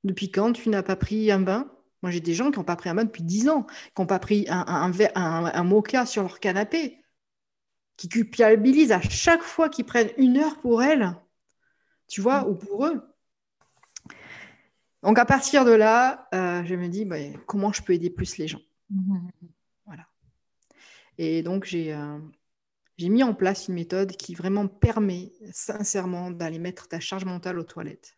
[0.04, 1.72] Depuis quand tu n'as pas pris un bain?
[2.02, 4.08] Moi, j'ai des gens qui n'ont pas pris un bain depuis 10 ans, qui n'ont
[4.08, 6.98] pas pris un, un, un, mocha sur leur canapé,
[7.96, 11.15] qui culpabilisent à chaque fois qu'ils prennent une heure pour elles,
[12.08, 12.48] tu vois, mm.
[12.50, 13.02] ou pour eux.
[15.04, 18.38] Donc à partir de là, euh, je me dis bah, comment je peux aider plus
[18.38, 18.62] les gens?
[19.86, 20.06] Voilà.
[21.18, 22.20] Et donc euh,
[22.98, 27.58] j'ai mis en place une méthode qui vraiment permet sincèrement d'aller mettre ta charge mentale
[27.60, 28.18] aux toilettes,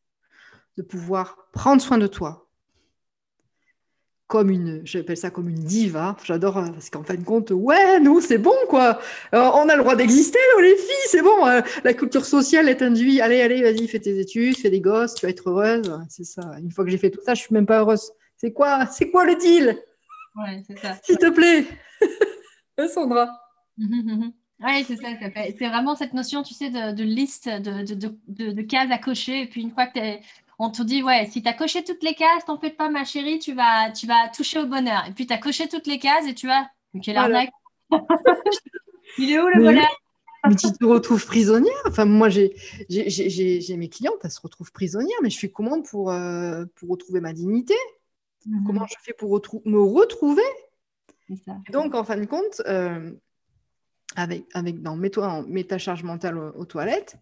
[0.78, 2.42] de pouvoir prendre soin de toi,
[4.28, 6.16] comme une, j'appelle ça comme une diva.
[6.24, 9.00] J'adore euh, parce qu'en fin de compte, ouais, nous c'est bon quoi.
[9.34, 11.46] Euh, on a le droit d'exister, les filles, c'est bon.
[11.46, 13.22] Euh, la culture sociale est induite.
[13.22, 16.00] Allez, allez, vas-y, fais tes études, fais des gosses, tu vas être heureuse.
[16.10, 16.42] C'est ça.
[16.60, 18.12] Une fois que j'ai fait tout ça, je suis même pas heureuse.
[18.38, 19.78] C'est quoi, c'est quoi le deal?
[20.36, 20.98] Ouais, c'est ça.
[21.04, 21.66] S'il te plaît,
[22.94, 23.30] Sandra.
[24.66, 25.10] Oui, c'est ça.
[25.36, 29.42] C'est vraiment cette notion, tu sais, de, liste, de, de, de, cases à cocher.
[29.42, 30.22] Et puis une fois que tu es
[30.60, 33.06] on te dit, ouais, si tu as coché toutes les cases, t'en fais pas, ma
[33.06, 35.04] chérie, tu vas, tu vas toucher au bonheur.
[35.08, 36.68] Et puis, tu as coché toutes les cases et tu vas,
[37.02, 37.52] quelle arnaque.
[39.18, 39.89] Il est où le bonheur
[40.48, 41.74] mais tu te retrouves prisonnière.
[41.88, 42.54] Enfin, moi, j'ai
[42.89, 47.34] mes clientes, elles se retrouvent prisonnières, mais je fais comment pour, euh, pour retrouver ma
[47.34, 47.76] dignité.
[48.46, 48.63] Mhm.
[48.66, 49.30] Comment je fais pour
[49.66, 50.44] me retrouver?
[51.72, 53.12] Donc, en fin de compte, euh,
[54.16, 57.16] avec, avec, dans méta charge mentale aux toilettes,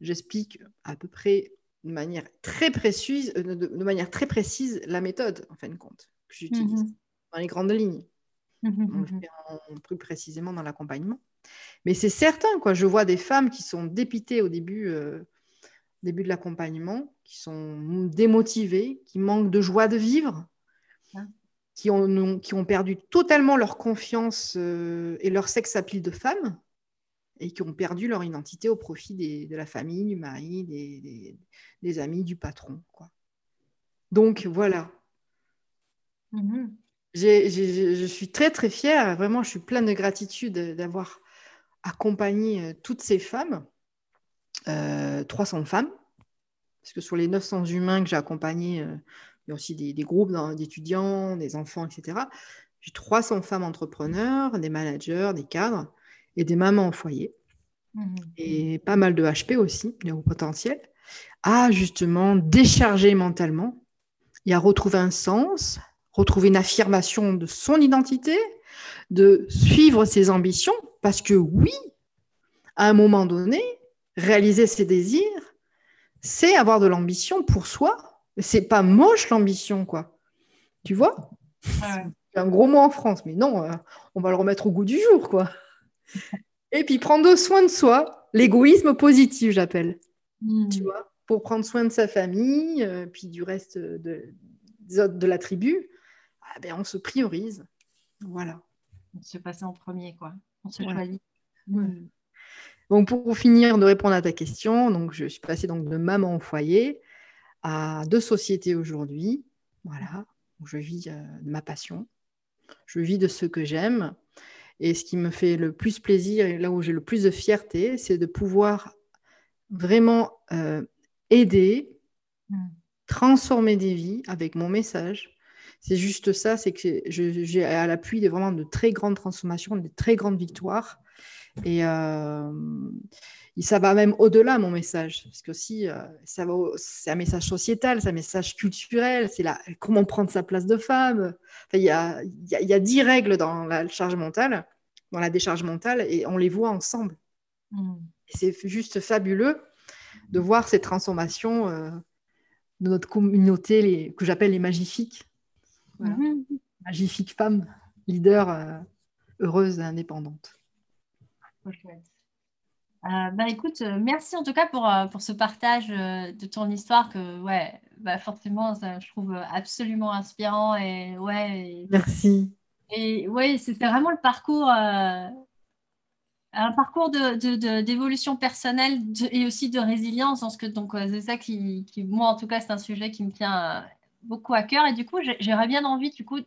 [0.00, 1.52] j'explique à peu près
[1.84, 6.10] de manière très précise, euh, de, manière très précise la méthode, en fin de compte,
[6.28, 6.94] que j'utilise mhm.
[7.32, 8.04] dans les grandes lignes.
[8.62, 9.06] Mhm,
[9.68, 9.80] mhm.
[9.82, 11.20] plus précisément dans l'accompagnement.
[11.84, 12.72] Mais c'est certain, quoi.
[12.72, 15.22] Je vois des femmes qui sont dépitées au début, euh,
[16.02, 20.46] début de l'accompagnement, qui sont démotivées, qui manquent de joie de vivre,
[21.14, 21.26] ah.
[21.74, 26.58] qui, ont, qui ont perdu totalement leur confiance euh, et leur sexe appli de femme
[27.40, 31.36] et qui ont perdu leur identité au profit de la famille, du mari,
[31.82, 32.82] des, amis, du patron.
[32.92, 33.10] Quoi.
[34.12, 34.90] Donc voilà.
[36.32, 36.70] Mm-hmm.
[37.14, 41.20] je suis très très fière, vraiment je suis pleine de gratitude d'avoir
[41.84, 43.64] accompagné euh, toutes ces femmes,
[44.64, 45.90] 300 euh, femmes,
[46.82, 48.96] parce que sur les 900 humains que j'ai accompagnés, euh,
[49.46, 52.18] il y a aussi des, des groupes d'étudiants, des enfants, etc.
[52.80, 55.92] J'ai 300 femmes entrepreneurs, des managers, des cadres
[56.36, 57.34] et des mamans au foyer,
[57.94, 58.16] mmh.
[58.36, 60.80] et pas mal de HP aussi, de haut potentiel,
[61.42, 63.84] à justement décharger mentalement
[64.46, 65.78] et à retrouver un sens,
[66.12, 68.36] retrouver une affirmation de son identité,
[69.10, 71.72] de suivre ses ambitions, parce que oui,
[72.76, 73.62] à un moment donné,
[74.16, 75.22] réaliser ses désirs,
[76.20, 78.22] c'est avoir de l'ambition pour soi.
[78.38, 80.18] C'est pas moche l'ambition, quoi.
[80.84, 81.30] Tu vois?
[81.62, 83.70] C'est un gros mot en France, mais non, euh,
[84.14, 85.50] on va le remettre au goût du jour, quoi.
[86.72, 89.98] Et puis prendre soin de soi, l'égoïsme positif, j'appelle.
[90.40, 90.68] Hmm.
[90.68, 94.34] Tu vois, pour prendre soin de sa famille, euh, puis du reste de,
[94.80, 95.88] des autres de la tribu,
[96.42, 97.64] ah ben, on se priorise.
[98.20, 98.60] Voilà.
[99.16, 100.34] On se passe en premier, quoi.
[100.64, 101.22] On se choisit.
[102.90, 106.36] Donc, pour finir de répondre à ta question, donc je suis passée donc de maman
[106.36, 107.00] au foyer
[107.62, 109.44] à deux sociétés aujourd'hui.
[109.84, 110.26] Voilà,
[110.64, 112.06] je vis euh, de ma passion.
[112.86, 114.14] Je vis de ce que j'aime.
[114.80, 117.30] Et ce qui me fait le plus plaisir et là où j'ai le plus de
[117.30, 118.94] fierté, c'est de pouvoir
[119.70, 120.82] vraiment euh,
[121.30, 121.96] aider,
[122.50, 122.66] mm.
[123.06, 125.36] transformer des vies avec mon message.
[125.80, 129.90] C'est juste ça, c'est que j'ai à l'appui de vraiment de très grandes transformations, de
[129.94, 130.98] très grandes victoires.
[131.62, 132.52] Et euh,
[133.60, 135.24] ça va même au-delà, mon message.
[135.24, 139.44] Parce que aussi, euh, c'est un message sociétal, c'est un message culturel, c'est
[139.78, 141.34] comment prendre sa place de femme.
[141.72, 144.66] Il y, a, y, a, dix règles dans la charge mentale,
[145.12, 147.16] dans la décharge mentale, et on les voit ensemble.
[147.70, 147.94] Mm.
[148.26, 149.62] C'est juste fabuleux
[150.30, 151.90] de voir ces transformations euh,
[152.80, 155.28] de notre communauté les, que j'appelle les magnifiques.
[156.00, 156.44] Mm-hmm.
[156.84, 157.66] Magnifiques femmes,
[158.08, 158.82] leaders
[159.40, 160.58] heureuses et indépendantes.
[163.04, 166.70] Euh, bah écoute, euh, merci en tout cas pour, euh, pour ce partage de ton
[166.70, 171.86] histoire que ouais, bah forcément ça, je trouve absolument inspirant et ouais.
[171.90, 172.50] merci.
[172.90, 175.32] Et ouais, c'était vraiment le parcours, un
[176.76, 180.40] parcours de, d'évolution personnelle et aussi de résilience.
[180.40, 183.24] Parce que donc c'est ça qui, qui, moi en tout cas, c'est un sujet qui
[183.24, 183.84] me tient
[184.22, 186.38] beaucoup à cœur et du coup j'aurais bien envie du coup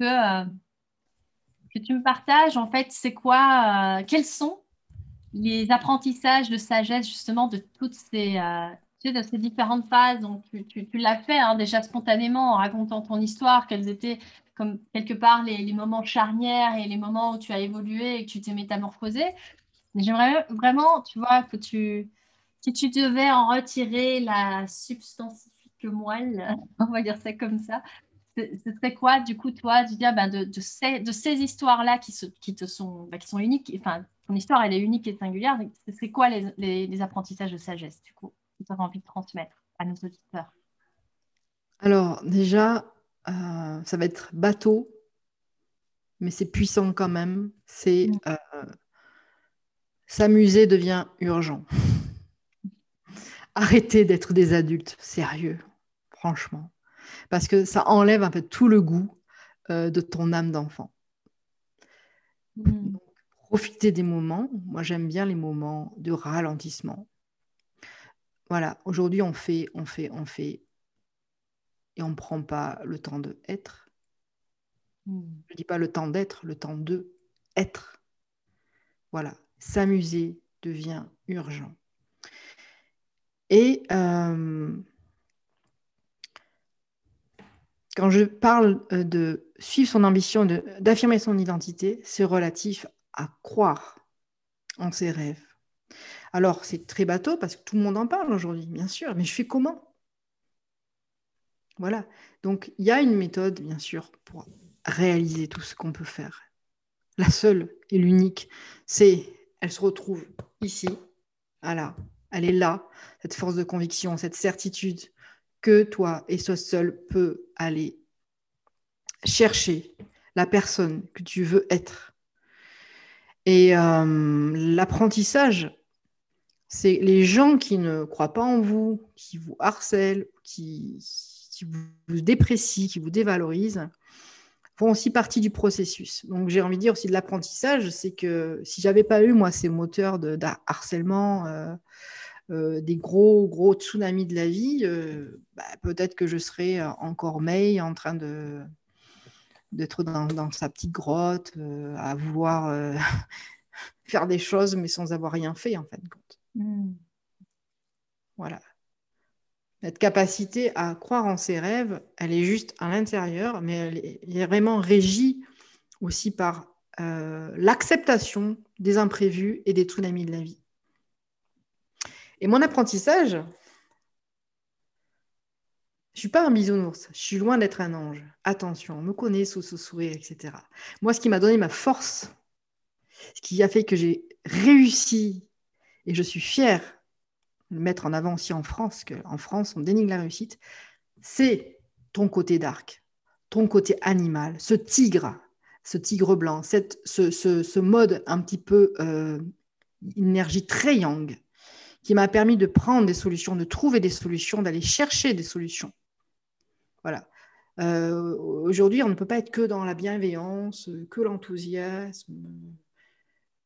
[0.00, 0.44] que
[1.72, 4.60] que tu me partages, en fait, c'est quoi, euh, quels sont
[5.32, 8.68] les apprentissages de sagesse, justement, de toutes ces, euh,
[9.04, 10.20] de ces différentes phases?
[10.20, 14.18] Donc, tu, l'as fait hein, déjà spontanément en racontant ton histoire, quels étaient,
[14.56, 18.30] comme quelque part, les, moments charnières et les moments où tu as évolué et que
[18.30, 19.24] tu t'es métamorphosé.
[19.94, 22.10] J'aimerais vraiment, tu vois, que tu,
[22.60, 25.50] si tu devais en retirer la substantifique
[25.84, 27.82] moelle, on va dire ça comme ça,
[28.36, 31.98] ce serait quoi, du coup, toi, de dire ben, de, de, ces, de ces histoires-là
[31.98, 35.16] qui, qui, te sont, ben, qui sont uniques, enfin, ton histoire, elle est unique et
[35.16, 39.00] singulière, ce serait quoi les, les, apprentissages de sagesse, du coup, que tu aurais envie
[39.00, 40.52] de transmettre à nos auditeurs?
[41.80, 42.84] Alors, déjà,
[43.28, 44.88] euh, ça va être bateau,
[46.20, 47.50] mais c'est puissant quand même.
[47.66, 48.18] C'est mm.
[48.28, 48.64] euh,
[50.06, 51.64] s'amuser devient urgent.
[53.54, 55.58] Arrêtez d'être des adultes sérieux,
[56.10, 56.70] franchement
[57.30, 59.08] parce que ça enlève un peu tout le goût
[59.70, 60.92] euh, de ton âme d'enfant.
[62.56, 62.96] Mm.
[63.38, 64.50] Profitez des moments.
[64.66, 67.08] Moi, j'aime bien les moments de ralentissement.
[68.50, 70.62] Voilà, aujourd'hui, on fait, on fait, on fait,
[71.96, 73.88] et on ne prend pas le temps de être.
[75.06, 75.22] Mm.
[75.46, 77.12] Je ne dis pas le temps d'être, le temps de
[77.56, 78.02] être.
[79.12, 81.72] Voilà, s'amuser devient urgent.
[83.50, 84.76] Et euh,
[88.00, 90.46] quand je parle euh, de suivre son ambition,
[90.80, 93.98] d'affirmer son identité, c'est relatif à croire
[94.78, 95.44] en ses rêves.
[96.32, 99.24] Alors, c'est très bateau parce que tout le monde en parle aujourd'hui, bien sûr, mais
[99.24, 99.94] je fais comment?
[101.76, 102.06] Voilà.
[102.42, 104.48] Donc, il y a une méthode, bien sûr, pour
[104.86, 106.40] réaliser tout ce qu'on peut faire.
[107.18, 108.48] La seule et l'unique,
[108.86, 109.26] c'est,
[109.60, 110.24] elle se retrouve
[110.62, 110.88] ici,
[111.62, 111.94] voilà,
[112.30, 112.88] elle est là,
[113.20, 115.00] cette force de conviction, cette certitude
[115.60, 117.98] que toi et toi seul peut aller
[119.24, 119.94] chercher
[120.36, 122.14] la personne que tu veux être.
[123.46, 125.76] Et euh, l'apprentissage,
[126.68, 130.98] c'est les gens qui ne croient pas en vous, qui vous harcèlent, qui,
[131.66, 133.88] vous déprécient, qui vous dévalorisent,
[134.76, 136.24] font aussi partie du processus.
[136.26, 139.50] Donc j'ai envie de dire aussi de l'apprentissage, c'est que si j'avais pas eu moi
[139.50, 141.74] ces moteurs de, harcèlement, euh,
[142.50, 146.90] euh, des gros, gros tsunamis de la vie, euh, bah, peut-être que je serais euh,
[146.98, 148.62] encore May en train de
[149.70, 151.52] d'être dans, sa petite grotte,
[151.96, 152.96] à vouloir
[154.02, 156.40] faire des choses, mais sans avoir rien fait, en fin de compte.
[156.56, 156.94] Hmm.
[158.36, 158.60] Voilà.
[159.80, 163.98] Cette capacité à croire en ses rêves, elle est juste à l'intérieur, mais elle
[164.38, 165.40] est, vraiment régie
[166.00, 166.66] aussi par
[166.98, 170.59] l'acceptation des imprévus et des tsunamis de la vie.
[172.40, 173.44] Et mon apprentissage, je ne
[176.14, 178.24] suis pas un bisounours, je suis loin d'être un ange.
[178.44, 180.54] Attention, on me connaît sous ce sourire, etc.
[181.02, 182.30] Moi, ce qui m'a donné ma force,
[183.34, 185.46] ce qui a fait que j'ai réussi,
[186.06, 186.82] et je suis fière
[187.70, 190.58] de le mettre en avant aussi en France, qu'en France, on dénigre la réussite,
[191.22, 191.78] c'est
[192.12, 193.04] ton côté dark,
[193.50, 195.38] ton côté animal, ce tigre
[195.82, 199.40] ce tigre blanc, cette, ce, mode un petit peu euh,
[200.16, 201.36] énergie très yang,
[202.02, 205.92] qui m'a permis de prendre des solutions, de trouver des solutions, d'aller chercher des solutions.
[207.02, 207.28] Voilà.
[207.78, 212.34] Euh, aujourd'hui, on ne peut pas être que dans la bienveillance, que l'enthousiasme.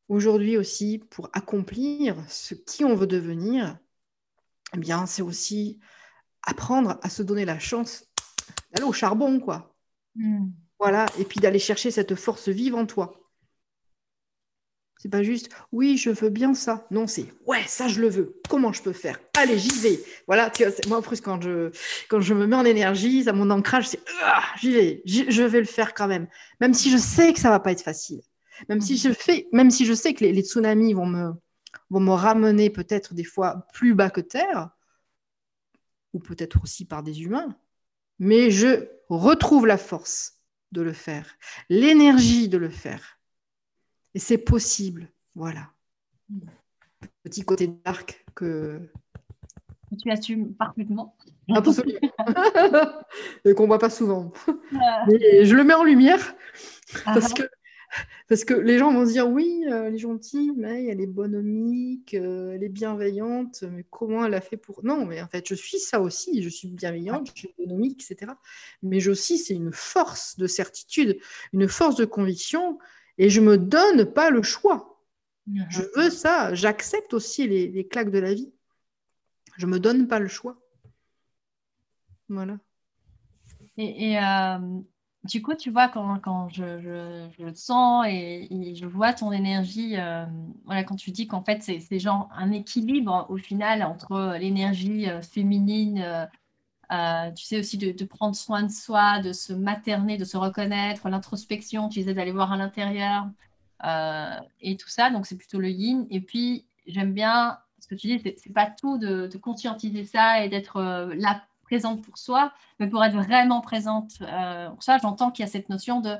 [0.07, 3.77] Aujourd'hui aussi, pour accomplir ce qui on veut devenir,
[4.73, 5.79] eh bien, c'est aussi
[6.43, 8.05] apprendre à se donner la chance
[8.71, 9.75] d'aller au charbon, quoi.
[10.15, 10.49] Hmm.
[10.79, 13.24] Voilà, et puis d'aller chercher cette force vive en toi.
[14.97, 16.87] C'est pas juste, oui, je veux bien ça.
[16.89, 18.41] Non, c'est, ouais, ça, je le veux.
[18.49, 19.19] Comment je peux faire?
[19.37, 19.99] Allez, j'y vais.
[20.25, 20.51] Voilà,
[20.87, 21.69] moi, en plus, quand je,
[22.09, 25.59] quand je me mets en énergie, ça, mon ancrage, c'est, ah, j'y vais, je vais
[25.59, 26.27] le faire quand même.
[26.59, 28.21] Même si je sais que ça va pas être facile.
[28.69, 31.31] Même si je, fais, même si je sais que les, les tsunamis vont me,
[31.89, 34.69] vont me ramener peut-être des fois plus bas que terre,
[36.13, 37.55] ou peut-être aussi par des humains,
[38.19, 40.39] mais je retrouve la force
[40.71, 41.37] de le faire,
[41.69, 43.14] l'énergie de le faire.
[44.15, 45.69] Et c'est possible, voilà.
[47.23, 48.79] Petit côté dark que...
[50.01, 51.17] Tu assumes parfaitement.
[51.53, 51.99] Absolument.
[53.45, 54.31] Et qu'on ne voit pas souvent.
[55.07, 56.35] Mais je le mets en lumière
[57.05, 57.35] parce ah.
[57.35, 57.49] que
[58.27, 61.07] parce que les gens vont se dire oui, euh, elle est gentille, mais elle est
[61.07, 64.83] bonhomique, euh, elle est bienveillante, mais comment elle a fait pour.
[64.83, 68.33] Non, mais en fait, je suis ça aussi, je suis bienveillante, je suis bonomique, etc.
[68.81, 71.19] Mais je aussi, c'est une force de certitude,
[71.53, 72.79] une force de conviction,
[73.17, 74.99] et je me donne pas le choix.
[75.69, 78.51] Je veux ça, j'accepte aussi les, claques de la vie.
[79.57, 80.57] Je me donne pas le choix.
[82.29, 82.57] Voilà.
[83.77, 84.57] Et, euh,
[85.23, 89.97] du coup, tu vois, quand, quand je, je, le sens et, je vois ton énergie,
[89.97, 90.25] euh,
[90.65, 95.21] voilà, quand tu dis qu'en fait, c'est genre un équilibre au final entre l'énergie euh,
[95.21, 96.27] féminine,
[96.91, 101.09] euh, tu sais aussi de, prendre soin de soi, de se materner, de se reconnaître,
[101.09, 103.27] l'introspection, tu disais d'aller voir à l'intérieur
[104.61, 105.11] et tout ça.
[105.11, 106.07] Donc, c'est plutôt le yin.
[106.09, 110.49] Et puis, j'aime bien ce que tu dis, c'est pas tout de, conscientiser ça et
[110.49, 110.81] d'être
[111.15, 115.47] là présente pour soi, mais pour être vraiment présente euh, pour ça, j'entends qu'il y
[115.47, 116.15] a cette notion de,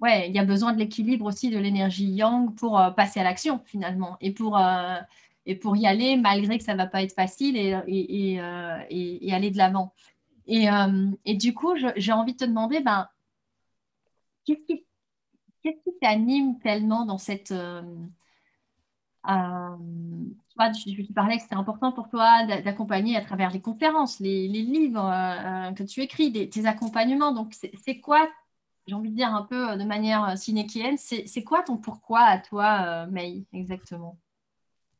[0.00, 3.24] ouais, il y a besoin de l'équilibre aussi de l'énergie yang pour euh, passer à
[3.24, 4.96] l'action finalement et pour, euh,
[5.46, 9.58] et pour y aller malgré que ça va pas être facile et, et aller de
[9.58, 9.94] l'avant.
[10.46, 10.66] Et,
[11.24, 13.08] et, du coup, j'ai envie de te demander, ben,
[14.44, 14.84] qu'est-ce qui
[15.62, 17.52] qui t'anime tellement dans cette
[20.74, 25.68] tu, parlais que c'était important pour toi d'accompagner à travers les conférences, les, livres euh,
[25.68, 27.32] euh, que tu écris, tes accompagnements.
[27.32, 28.28] Donc, c'est quoi,
[28.86, 32.38] j'ai envie de dire un peu euh, de manière synéquienne, c'est quoi ton pourquoi à
[32.38, 34.18] toi, May, exactement?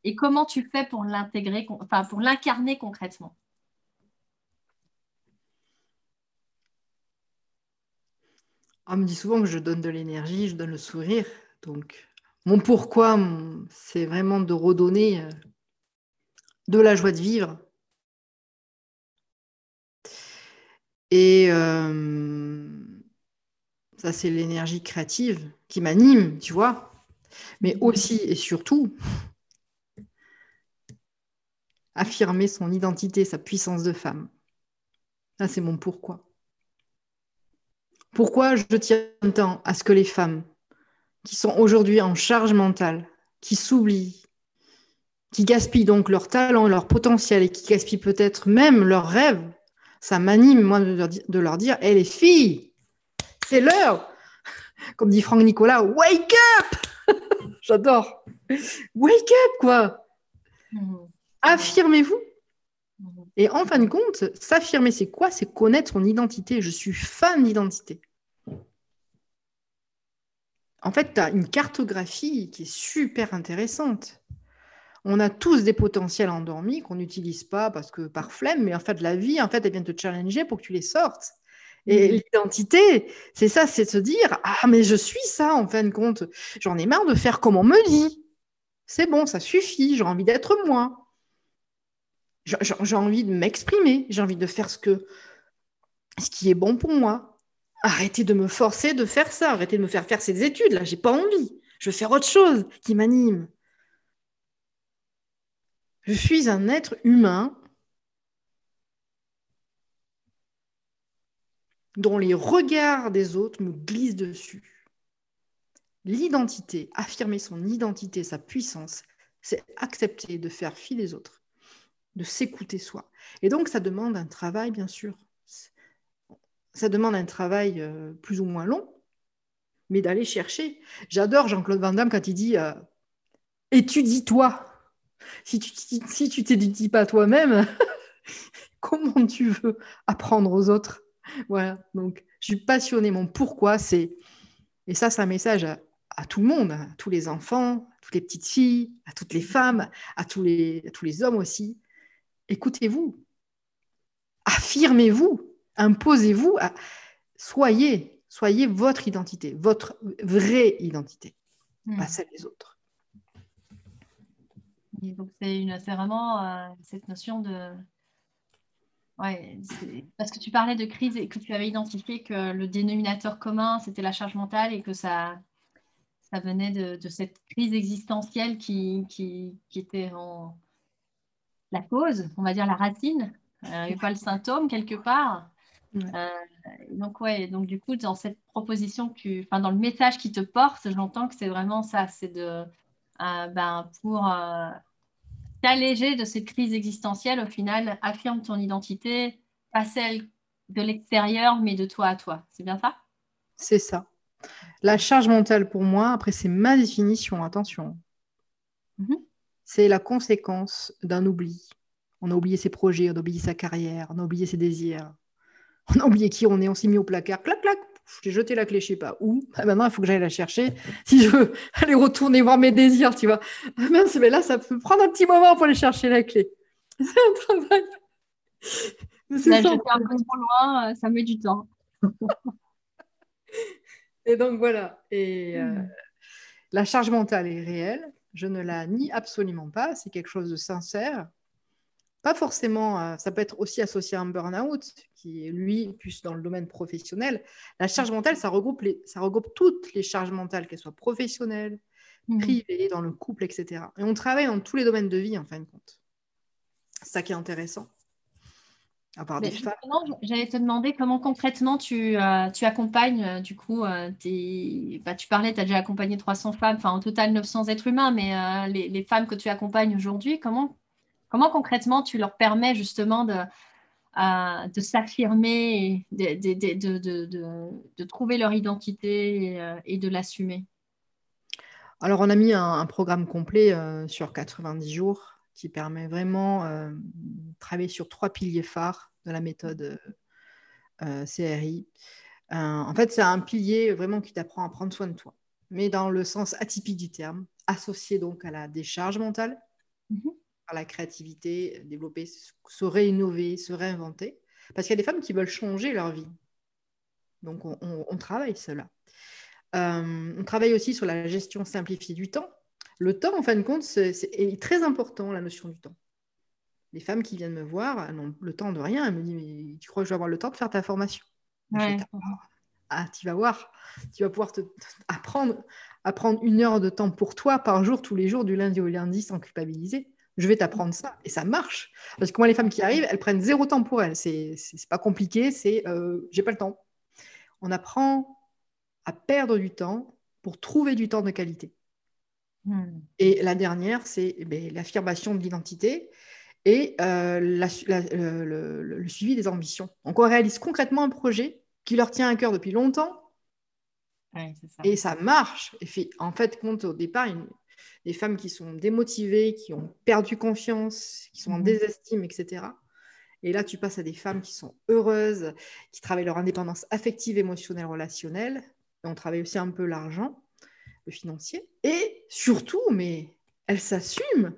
[0.04, 3.36] Et comment tu fais pour l'intégrer, enfin, pour l'incarner concrètement?
[8.86, 11.24] On me dit souvent que je donne de l'énergie, je donne le sourire.
[11.62, 12.06] Donc,
[12.44, 13.18] mon pourquoi,
[13.70, 15.30] c'est vraiment de redonner euh,
[16.68, 17.58] de la joie de vivre.
[21.10, 22.68] Et euh,
[23.96, 26.92] ça, c'est l'énergie créative qui m'anime, tu vois.
[27.62, 28.94] Mais aussi et surtout,
[31.94, 34.28] affirmer son identité, sa puissance de femme.
[35.38, 36.20] Ça, c'est mon pourquoi.
[38.12, 40.44] Pourquoi je tiens tant à ce que les femmes
[41.24, 43.08] qui sont aujourd'hui en charge mentale,
[43.40, 44.22] qui s'oublient,
[45.32, 49.42] qui gaspillent donc leur talent, leur potentiel et qui gaspillent peut-être même leurs rêves,
[50.00, 52.72] ça m'anime, moi, de leur, dire Hé les filles,
[53.48, 54.08] c'est l'heure
[54.96, 57.16] Comme dit Franck Nicolas, wake up
[57.62, 58.24] J'adore
[58.94, 60.06] Wake up, quoi
[60.72, 61.13] mmh.
[61.44, 62.20] Affirmez-vous
[62.98, 63.22] mmh.
[63.36, 65.30] Et en fin de compte, s'affirmer, c'est quoi?
[65.30, 66.60] C'est connaître son identité.
[66.60, 68.00] Je suis fan d'identité
[70.84, 74.20] en fait, tu as une cartographie qui est super intéressante.
[75.06, 78.80] On a tous des potentiels endormis qu'on n'utilise pas parce que par flemme, mais en
[78.80, 81.32] fait, la vie, en fait, elle vient te challenger pour que tu les sortes.
[81.86, 82.14] Et mhm.
[82.14, 85.90] l'identité, c'est ça, c'est de se dire Ah, mais je suis ça, en fin de
[85.90, 86.24] compte.
[86.60, 88.22] J'en ai marre de faire comme on me dit.
[88.86, 91.03] C'est bon, ça suffit, j'ai envie d'être moi.
[92.44, 95.06] J'ai envie de m'exprimer, j'ai envie de faire ce, que,
[96.18, 97.38] ce qui est bon pour moi.
[97.82, 100.84] Arrêtez de me forcer de faire ça, arrêtez de me faire faire ces études, là,
[100.84, 101.60] j'ai pas envie.
[101.78, 103.48] Je veux faire autre chose qui m'anime.
[106.02, 107.58] Je suis un être humain
[111.96, 114.62] dont les regards des autres me glissent dessus.
[116.04, 119.02] L'identité, affirmer son identité, sa puissance,
[119.40, 121.42] c'est accepter de faire fi des autres,
[122.16, 123.10] de s'écouter soi.
[123.42, 125.16] Et donc, ça demande un travail, bien sûr,
[126.74, 128.92] ça demande un travail euh, plus ou moins long,
[129.90, 130.80] mais d'aller chercher.
[131.08, 132.74] J'adore Jean-Claude Van Damme quand il dit euh,
[133.70, 134.66] étudie-toi.
[135.44, 135.70] Si tu
[136.06, 137.66] si tu t'étudies pas toi-même,
[138.80, 141.02] comment tu veux apprendre aux autres?
[141.48, 141.78] Voilà.
[141.94, 143.10] Donc, je suis passionnée.
[143.10, 144.12] Mon pourquoi, c'est
[144.86, 148.14] et ça, c'est un message à, tout le monde, à tous les enfants, à toutes
[148.14, 151.78] les petites filles, à toutes les femmes, à tous les hommes aussi.
[152.48, 153.24] Écoutez-vous,
[154.44, 155.40] affirmez-vous,
[155.76, 156.58] imposez-vous,
[157.36, 161.34] soyez, soyez votre identité, votre vraie identité,
[161.86, 161.96] hmm.
[161.96, 162.78] pas celle des autres.
[165.02, 167.74] donc c'est vraiment euh, cette notion de
[169.18, 169.60] Ouais,
[170.16, 173.78] parce que tu parlais de crise et que tu avais identifié que le dénominateur commun,
[173.78, 175.40] c'était la charge mentale et que ça,
[176.20, 180.58] ça venait de, cette crise existentielle qui, qui, était en
[181.74, 183.32] la cause, on va dire la racine,
[183.64, 185.50] euh, et pas le symptôme quelque part.
[185.96, 186.28] Euh,
[186.90, 190.40] donc, ouais, donc du coup, dans cette proposition, tu, enfin, dans le message qui te
[190.40, 192.64] porte, j'entends que c'est vraiment ça, c'est de,
[193.20, 194.28] euh, ben, pour
[195.62, 199.38] t'alléger de cette crise existentielle, au final, affirme ton identité,
[199.72, 200.28] pas celle
[200.68, 202.44] de l'extérieur, mais de toi à toi.
[202.50, 202.96] C'est bien ça?
[203.56, 204.06] C'est ça.
[204.82, 207.96] La charge mentale, pour moi, après, c'est ma définition, attention.
[208.98, 209.16] Mhm.
[209.64, 211.68] C'est la conséquence d'un oubli.
[212.20, 215.14] On a oublié ses projets, on a oublié sa carrière, on a oublié ses désirs.
[215.94, 217.78] On a oublié qui on est, on s'est mis au placard, clac, clac,
[218.22, 219.42] j'ai jeté la clé, je sais pas où.
[219.54, 220.74] Ah, maintenant, il faut que j'aille la chercher.
[221.04, 223.40] Si je veux aller retourner voir mes désirs, tu vois.
[223.78, 226.50] Ah, mince, mais là, ça peut prendre un petit moment pour aller chercher la clé.
[226.98, 227.84] C'est un travail.
[229.30, 229.70] Mais c'est ça.
[229.70, 231.66] un peu trop loin, euh, ça met du temps.
[234.26, 235.02] Et donc voilà.
[235.10, 235.88] Et euh, hmm.
[236.72, 238.12] la charge mentale est réelle.
[238.34, 239.94] Je ne la nie absolument pas.
[239.94, 241.28] C'est quelque chose de sincère.
[242.22, 246.22] Pas forcément, euh, ça peut être aussi associé à un burn-out, qui est lui plus
[246.22, 247.44] dans le domaine professionnel.
[247.78, 251.78] La charge mentale, ça regroupe, les, ça regroupe toutes les charges mentales, qu'elles soient professionnelles,
[252.28, 252.38] mmh.
[252.40, 253.84] privées, dans le couple, etc.
[253.98, 256.00] Et on travaille dans tous les domaines de vie, en fin de compte.
[257.02, 257.90] C'est ça qui est intéressant.
[259.16, 259.72] À part des femmes.
[260.22, 263.84] J'allais te demander comment concrètement tu, euh, tu accompagnes, euh, du coup,
[264.18, 265.00] tes...
[265.04, 268.10] bah, tu parlais, tu as déjà accompagné 300 femmes, enfin en total 900 êtres humains,
[268.10, 270.76] mais les, les, femmes que tu accompagnes aujourd'hui, comment
[271.34, 276.34] Comment concrètement tu leur permets justement de, euh, de s'affirmer, de,
[277.98, 280.64] de, trouver leur identité euh, et, de l'assumer?
[282.00, 287.54] Alors, on a mis un, programme complet euh, sur 90 jours qui permet vraiment de
[287.58, 290.00] travailler sur trois piliers phares de la méthode
[290.98, 291.86] CRI.
[292.50, 295.34] en fait, c'est un pilier vraiment qui t'apprend à prendre soin de toi,
[295.70, 299.58] mais dans le sens atypique du terme, associé donc à la décharge mentale.
[300.10, 300.32] Mhm
[300.66, 304.38] par la créativité, développer, se réinnover, se réinventer.
[304.74, 306.26] Parce qu'il y a des femmes qui veulent changer leur vie.
[307.42, 308.88] Donc, on, travaille cela.
[309.76, 312.48] Euh, on travaille aussi sur la gestion simplifiée du temps.
[312.98, 315.96] Le temps, en fin de compte, c'est, est très important, la notion du temps.
[316.92, 319.06] Les femmes qui viennent me voir, elles n'ont le temps de rien.
[319.06, 320.82] Elles me disent, mais tu crois que je vais avoir le temps de faire ta
[320.82, 321.24] formation?
[322.90, 323.72] Ah, tu vas voir.
[324.14, 324.60] Tu vas pouvoir te,
[325.08, 325.64] apprendre,
[326.04, 328.86] apprendre une heure de temps pour toi par jour, tous les jours, du lundi au
[328.86, 331.16] lundi, sans culpabiliser je vais t'apprendre ça.
[331.24, 331.92] Et ça marche.
[332.18, 334.16] Parce que moi, les femmes qui arrivent, elles prennent zéro temps pour elles.
[334.16, 334.56] C'est
[334.88, 336.80] pas compliqué, c'est euh, j'ai pas le temps.
[337.60, 338.38] On apprend
[339.04, 341.72] à perdre du temps pour trouver du temps de qualité.
[342.64, 343.00] Hmm.
[343.18, 346.10] Et la dernière, c'est eh ben, l'affirmation de l'identité
[346.64, 349.88] et euh, le, suivi des ambitions.
[350.04, 353.20] Donc, on réalise concrètement un projet qui leur tient à cœur depuis longtemps.
[354.82, 355.76] Et ça marche.
[355.80, 357.46] Et fait, en fait, compte au départ, une,
[358.04, 361.64] des femmes qui sont démotivées, qui ont perdu confiance, qui sont en mhm.
[361.64, 362.66] désestime, etc.
[363.42, 365.52] Et là, tu passes à des femmes qui sont heureuses,
[365.92, 368.62] qui travaillent leur indépendance affective, émotionnelle, relationnelle.
[369.04, 370.42] Et on travaille aussi un peu l'argent,
[371.06, 371.68] le financier.
[371.82, 373.28] Et surtout, mais
[373.66, 374.52] elles s'assument.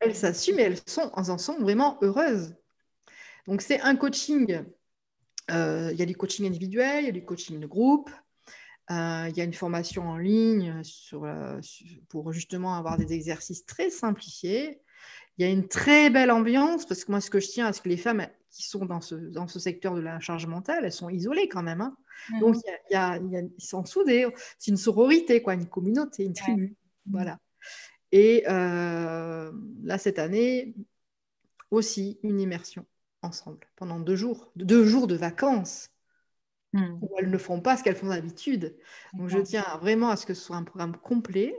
[0.00, 2.54] Elles s'assument et elles sont, en sont vraiment heureuses.
[3.46, 4.64] Donc, c'est un coaching.
[5.50, 8.10] Euh, il y a du coaching individuel, il y a du coaching de groupe,
[8.90, 10.82] euh, il y a une formation en ligne
[11.12, 11.60] euh,
[12.08, 14.80] pour justement avoir des exercices très simplifiés.
[15.38, 17.72] Il y a une très belle ambiance parce que moi, ce que je tiens à
[17.72, 18.26] ce que les femmes
[18.56, 21.62] qui sont dans ce, dans ce secteur de la charge mentale, elles sont isolées quand
[21.62, 21.82] même.
[21.82, 21.94] Hein.
[22.30, 22.40] Mmh.
[22.40, 22.56] Donc,
[22.90, 24.26] y a, ils sont soudés.
[24.58, 26.68] C'est une sororité, quoi, une communauté, une tribu.
[26.68, 27.10] Mmh.
[27.12, 27.38] Voilà.
[28.12, 29.52] Et euh,
[29.82, 30.74] là, cette année,
[31.70, 32.86] aussi une immersion
[33.20, 35.90] ensemble pendant deux jours, deux jours de vacances.
[36.72, 36.98] Hmm.
[37.00, 38.76] ou elles ne font pas ce qu'elles font d'habitude.
[39.14, 41.54] Donc je tiens vraiment à ce que ce soit un programme complet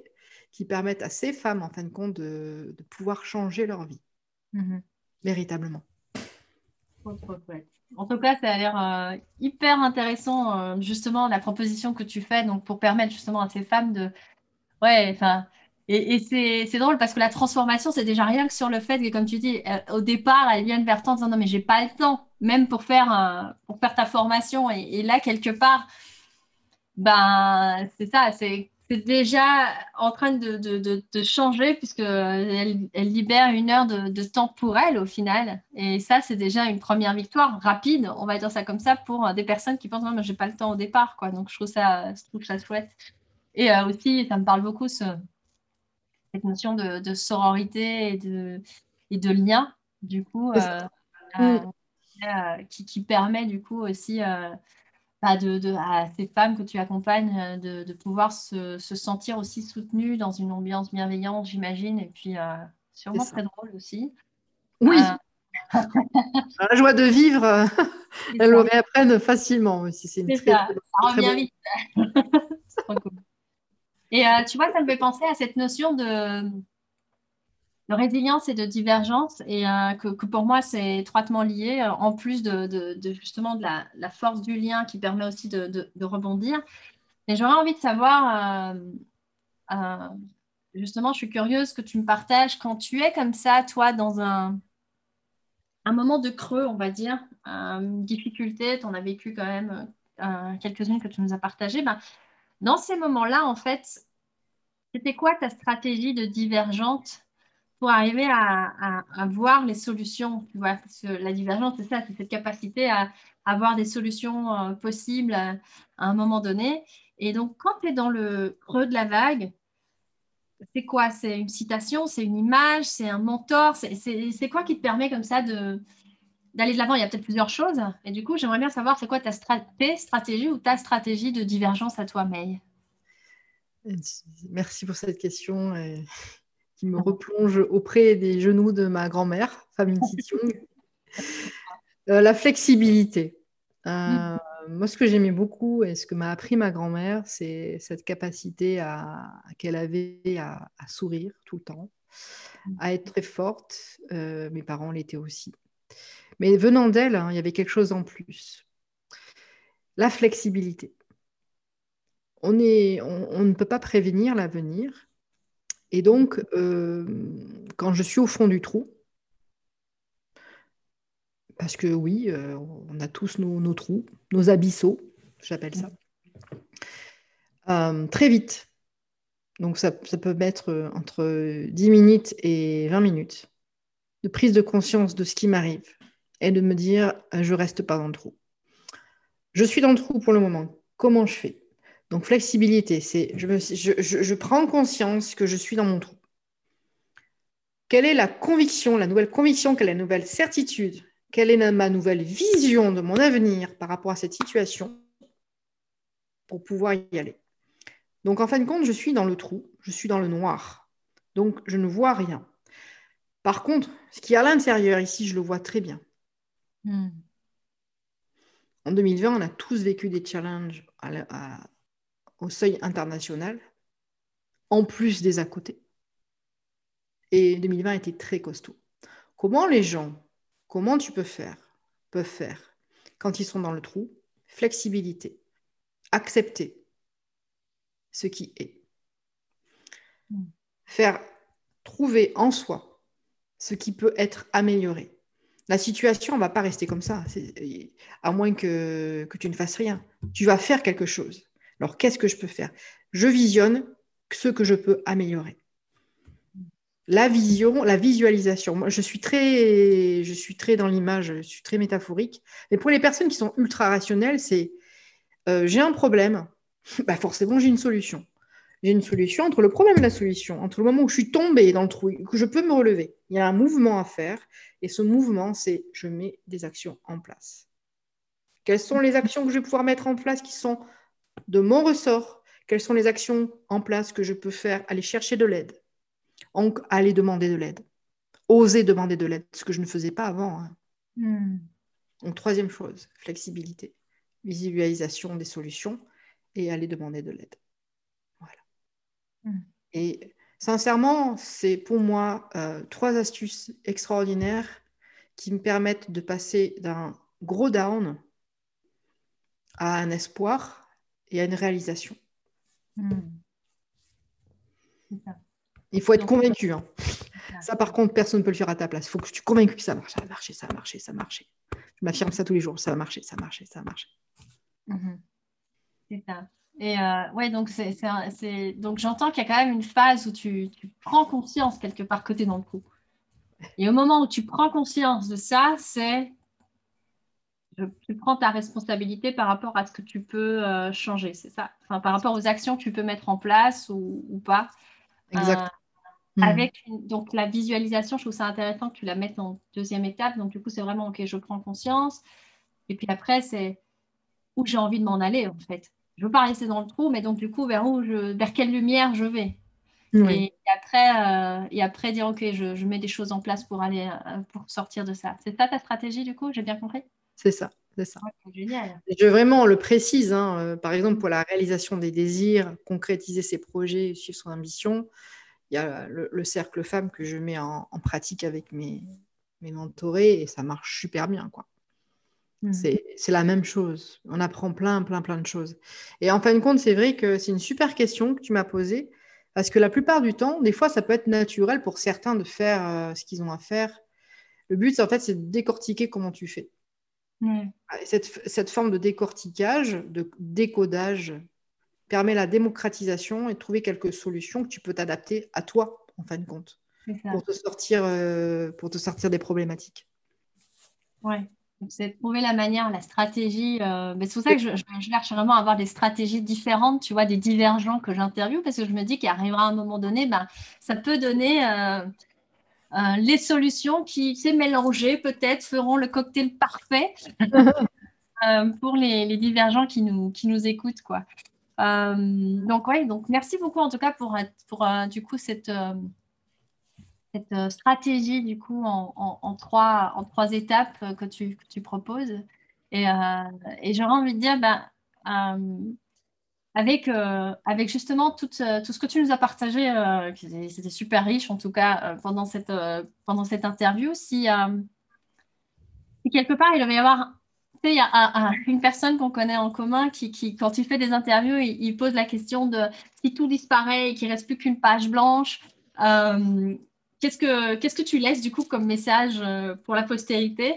[0.52, 4.02] qui permette à ces femmes, en fin de compte, de, pouvoir changer leur vie,
[7.96, 12.22] En tout cas, ça a l'air euh, hyper intéressant, euh, justement, la proposition que tu
[12.22, 14.12] fais donc, pour permettre justement à ces femmes de.
[14.82, 15.46] Ouais, enfin.
[15.90, 19.10] Et, c'est drôle parce que la transformation, c'est déjà rien que sur le fait que,
[19.10, 21.62] comme tu dis, euh, au départ, elles viennent vers toi en disant non, mais j'ai
[21.62, 24.70] pas le temps, même pour faire, pour faire ta formation.
[24.70, 25.88] Et, et là, quelque part,
[26.98, 29.68] ben, c'est ça, c'est c'est déjà
[29.98, 34.98] en train de, de, de, changer puisqu'elle elle libère une heure de, temps pour elle
[34.98, 35.62] au final.
[35.76, 39.34] Et ça, c'est déjà une première victoire rapide, on va dire ça comme ça, pour
[39.34, 41.18] des personnes qui pensent non, mais j'ai pas le temps au départ.
[41.18, 41.32] Quoi.
[41.32, 42.90] Donc, je trouve ça, je trouve ça chouette.
[43.56, 45.04] Et euh, aussi, ça me parle beaucoup, ce,
[46.34, 48.62] cette notion de, sororité et de,
[49.10, 50.80] et de lien, du coup, euh,
[51.40, 51.60] euh,
[52.70, 54.22] qui, qui, permet du coup aussi
[55.24, 60.32] de, à ces femmes que tu accompagnes euh, de, pouvoir se, sentir aussi soutenues dans
[60.32, 62.56] une ambiance bienveillante, j'imagine, et puis euh,
[62.94, 64.14] sûrement très drôle aussi.
[64.80, 64.98] Oui.
[65.74, 65.80] Euh,
[66.70, 67.44] la joie de vivre,
[68.40, 69.92] elles le réapprennent facilement.
[69.92, 70.68] Si c'est une très, ça.
[71.02, 71.54] ça revient vite.
[74.10, 76.50] Et tu vois, ça me fait penser à cette notion de
[77.90, 82.14] de résilience et de divergence, et euh, que, pour moi, c'est étroitement lié, euh, en
[82.14, 86.62] plus de, justement de la, force du lien qui permet aussi de, rebondir.
[87.28, 88.76] Et j'aurais envie de savoir,
[89.72, 90.10] euh,
[90.74, 94.20] justement, je suis curieuse que tu me partages quand tu es comme ça, toi, dans
[94.22, 94.60] un,
[95.86, 99.94] moment de creux, on va dire, une difficulté, tu en as vécu quand même
[100.62, 101.82] quelques-unes que tu nous as partagées.
[101.82, 101.98] Ben,
[102.60, 104.02] dans ces moments-là, en fait,
[104.94, 107.27] c'était quoi ta stratégie de divergente
[107.80, 110.46] pour arriver à, voir les solutions.
[110.52, 113.12] Tu vois, la divergence, c'est ça, c'est cette capacité à,
[113.46, 115.58] avoir des solutions euh, possibles à,
[115.98, 116.84] un moment donné.
[117.18, 119.52] Et donc, quand tu es dans le creux de la vague,
[120.76, 121.12] c'est quoi?
[121.12, 125.24] C'est une citation, c'est une image, c'est un mentor, c'est quoi qui te permet comme
[125.24, 126.96] ça d'aller de l'avant?
[126.96, 127.80] Il y a peut-être plusieurs choses.
[128.04, 132.00] Et du coup, j'aimerais bien savoir, c'est quoi ta stratégie ou ta stratégie de divergence
[132.00, 132.60] à toi, May?
[134.50, 135.74] Merci pour cette question
[136.78, 140.38] qui me replonge auprès des genoux de ma grand-mère, famille Tition.
[142.10, 143.38] Euh, la flexibilité.
[143.86, 144.40] Euh, mm.
[144.70, 148.80] Moi, ce que j'aimais beaucoup et ce que m'a appris ma grand-mère, c'est cette capacité
[148.80, 151.92] à, qu'elle avait à, sourire tout le temps,
[152.66, 152.76] mm.
[152.80, 154.00] à être très forte.
[154.14, 155.54] Euh, mes parents l'étaient aussi.
[156.40, 158.66] Mais venant d'elle, hein, il y avait quelque chose en plus.
[159.98, 160.96] La flexibilité.
[162.42, 165.07] On, est, on ne peut pas prévenir l'avenir,
[165.92, 167.06] et donc, euh,
[167.78, 168.92] quand je suis au fond du trou,
[171.58, 175.00] parce que oui, euh, on a tous nos, trous, nos abyssaux,
[175.42, 175.92] j'appelle ça,
[177.70, 178.70] euh, très vite.
[179.60, 183.50] Donc, ça, peut mettre entre 10 minutes et 20 minutes
[184.24, 185.84] de prise de conscience de ce qui m'arrive
[186.42, 188.38] et de me dire, je reste pas dans le trou.
[189.54, 190.76] Je suis dans le trou pour le moment.
[190.98, 191.67] Comment je fais?
[192.10, 196.16] Donc flexibilité, c'est je, prends conscience que je suis dans mon trou.
[197.90, 201.90] Quelle est la conviction, la nouvelle conviction, quelle est la nouvelle certitude, quelle est ma
[201.90, 205.00] nouvelle vision de mon avenir par rapport à cette situation
[206.48, 207.38] pour pouvoir y aller?
[208.24, 210.90] Donc en fin de compte, je suis dans le trou, je suis dans le noir.
[211.36, 212.46] Donc je ne vois rien.
[213.44, 216.02] Par contre, ce qui est à l'intérieur ici, je le vois très bien.
[216.84, 217.10] Hmm.
[218.86, 221.60] En 2020, on a tous vécu des challenges à,
[222.40, 223.60] au seuil international,
[224.70, 225.82] en plus des à côté.
[227.32, 228.78] Et 2020 était très costaud.
[229.36, 230.14] Comment les gens,
[230.68, 231.58] comment tu peux faire,
[232.12, 232.76] peuvent faire
[233.18, 234.12] quand ils sont dans le trou?
[234.48, 235.40] Flexibilité,
[236.12, 236.82] accepter
[238.12, 238.82] ce qui est.
[240.86, 241.20] Faire
[241.84, 243.02] trouver en soi
[243.58, 245.18] ce qui peut être amélioré.
[245.68, 247.26] La situation ne va pas rester comme ça,
[248.24, 250.04] à moins que, que tu ne fasses rien.
[250.34, 251.44] Tu vas faire quelque chose.
[251.80, 252.70] Alors, qu'est-ce que je peux faire?
[253.12, 253.86] Je visionne
[254.32, 255.58] ce que je peux améliorer.
[257.08, 258.76] La vision, la visualisation.
[258.76, 262.44] Moi, je suis très, je suis très dans l'image, je suis très métaphorique.
[262.70, 264.74] Mais pour les personnes qui sont ultra rationnelles, c'est
[265.48, 266.48] euh, j'ai un problème,
[267.08, 268.26] bah forcément j'ai une solution.
[268.84, 271.32] J'ai une solution entre le problème et la solution, entre le moment où je suis
[271.32, 273.16] tombée dans le trou, que je peux me relever.
[273.30, 274.40] Il y a un mouvement à faire,
[274.82, 277.68] et ce mouvement, c'est je mets des actions en place.
[278.66, 280.80] Quelles sont les actions que je vais pouvoir mettre en place qui sont
[281.48, 285.38] de mon ressort, quelles sont les actions en place que je peux faire, aller chercher
[285.38, 285.82] de l'aide,
[286.54, 287.80] donc aller demander de l'aide,
[288.48, 290.60] oser demander de l'aide, ce que je ne faisais pas avant.
[290.60, 290.76] Hein.
[291.16, 291.58] Hmm.
[292.24, 293.96] Donc troisième chose, flexibilité,
[294.44, 296.00] visualisation des solutions
[296.56, 297.56] et aller demander de l'aide.
[298.40, 298.62] Voilà.
[299.44, 299.62] Hmm.
[299.94, 304.68] Et sincèrement, c'est pour moi euh, trois astuces extraordinaires
[305.36, 307.14] qui me permettent de passer d'un
[307.44, 308.20] gros down
[309.78, 310.87] à un espoir
[311.32, 312.16] et à une réalisation.
[312.96, 313.22] Hmm.
[315.92, 316.72] Il faut être convaincu.
[316.72, 316.84] Hein.
[317.62, 319.08] Ça, par contre, personne ne peut le faire à ta place.
[319.08, 320.14] Il faut que tu convainques que ça marche.
[320.14, 321.48] Ça va marcher, ça va marcher, ça va marcher.
[321.74, 322.80] Je m'affirme ça tous les jours.
[322.80, 324.08] Ça va marcher, ça va marcher, ça va marcher.
[324.88, 325.20] Mhm.
[326.10, 326.48] C'est ça.
[326.80, 330.32] Et euh, ouais, donc, c'est, donc j'entends qu'il y a quand même une phase où
[330.32, 330.70] tu,
[331.02, 332.84] prends conscience quelque part que tu es dans le coup.
[333.80, 336.32] Et au moment où tu prends conscience de ça, c'est
[338.02, 341.72] tu prends ta responsabilité par rapport à ce que tu peux euh, changer, c'est ça?
[341.84, 344.70] Enfin, Par rapport aux actions que tu peux mettre en place ou, pas.
[345.32, 345.62] Exact.
[345.62, 345.68] Euh,
[346.38, 346.44] Hmm.
[346.44, 350.38] Avec donc la visualisation, je trouve ça intéressant que tu la mettes en deuxième étape.
[350.38, 352.22] Donc du coup, c'est vraiment ok, je prends conscience.
[352.90, 353.82] Et puis après, c'est
[354.56, 355.92] où j'ai envie de m'en aller en fait.
[356.16, 358.54] Je veux pas rester dans le trou, mais donc du coup, vers où je, vers
[358.54, 359.58] quelle lumière je vais.
[360.14, 364.10] Et, après, euh, et après dire ok, je, mets des choses en place pour aller
[364.52, 365.38] pour sortir de ça.
[365.44, 366.52] C'est ça ta stratégie du coup?
[366.52, 367.04] J'ai bien compris?
[367.38, 367.70] C'est ça.
[367.98, 368.20] C'est ça.
[368.54, 369.02] génial.
[369.18, 373.58] Je vraiment le précise, hein, euh, par exemple pour la réalisation des désirs, concrétiser ses
[373.58, 375.10] projets, suivre son ambition,
[375.72, 379.04] il y a le, cercle femmes que je mets en, pratique avec mes,
[379.62, 381.50] mes mentorés et ça marche super bien.
[381.52, 381.66] quoi.
[382.62, 382.74] Mmh.
[382.74, 384.22] C'est la même chose.
[384.26, 385.78] On apprend plein, plein, plein de choses.
[386.22, 388.64] Et en fin de compte, c'est vrai que c'est une super question que tu m'as
[388.64, 389.10] posée
[389.54, 392.44] parce que la plupart du temps, des fois, ça peut être naturel pour certains de
[392.44, 394.00] faire euh, ce qu'ils ont à faire.
[394.70, 396.70] Le but, en fait, c'est de décortiquer comment tu fais.
[398.06, 401.34] Cette, cette, forme de décortiquage, de décodage
[402.08, 406.24] permet la démocratisation et de trouver quelques solutions que tu peux t'adapter à toi, en
[406.24, 406.80] fin de compte,
[407.32, 410.08] pour te, sortir, euh, pour te sortir des problématiques.
[411.24, 411.48] Ouais.
[411.90, 413.80] C'est de trouver la manière, la stratégie.
[413.82, 417.26] Euh, c'est pour ça que je, cherche vraiment à avoir des stratégies différentes, tu vois,
[417.26, 420.48] des divergents que j'interviewe, parce que je me dis qu'il arrivera un moment donné, ben,
[420.80, 422.04] ça peut donner euh,
[422.92, 427.14] les solutions qui, c'est mélangées, peut-être, feront le cocktail parfait
[428.80, 431.24] pour les, les, divergents qui nous, qui nous écoutent, quoi.
[431.80, 432.16] Euh,
[432.66, 434.36] donc, ouais, donc merci beaucoup en tout cas pour,
[434.68, 435.94] pour euh, du coup cette, euh,
[437.34, 442.34] cette stratégie du coup en, en, trois, en trois étapes que tu, que tu proposes.
[442.92, 443.04] Et,
[443.82, 444.82] et j'aurais envie de dire, ben,
[446.78, 447.10] avec,
[447.66, 449.92] avec justement tout, tout, ce que tu nous as partagé,
[450.70, 452.70] c'était super riche en tout cas pendant, cette,
[453.66, 454.48] interview, si,
[456.32, 457.32] quelque part il devait y avoir
[457.84, 461.58] il y a une personne qu'on connaît en commun qui, quand il fait des interviews,
[461.58, 462.80] il, pose la question de
[463.24, 465.62] si tout disparaît et qu'il ne reste plus qu'une page blanche,
[466.02, 466.76] euh,
[467.20, 470.76] qu'est-ce, que, qu'est-ce que tu laisses du coup comme message euh, pour la postérité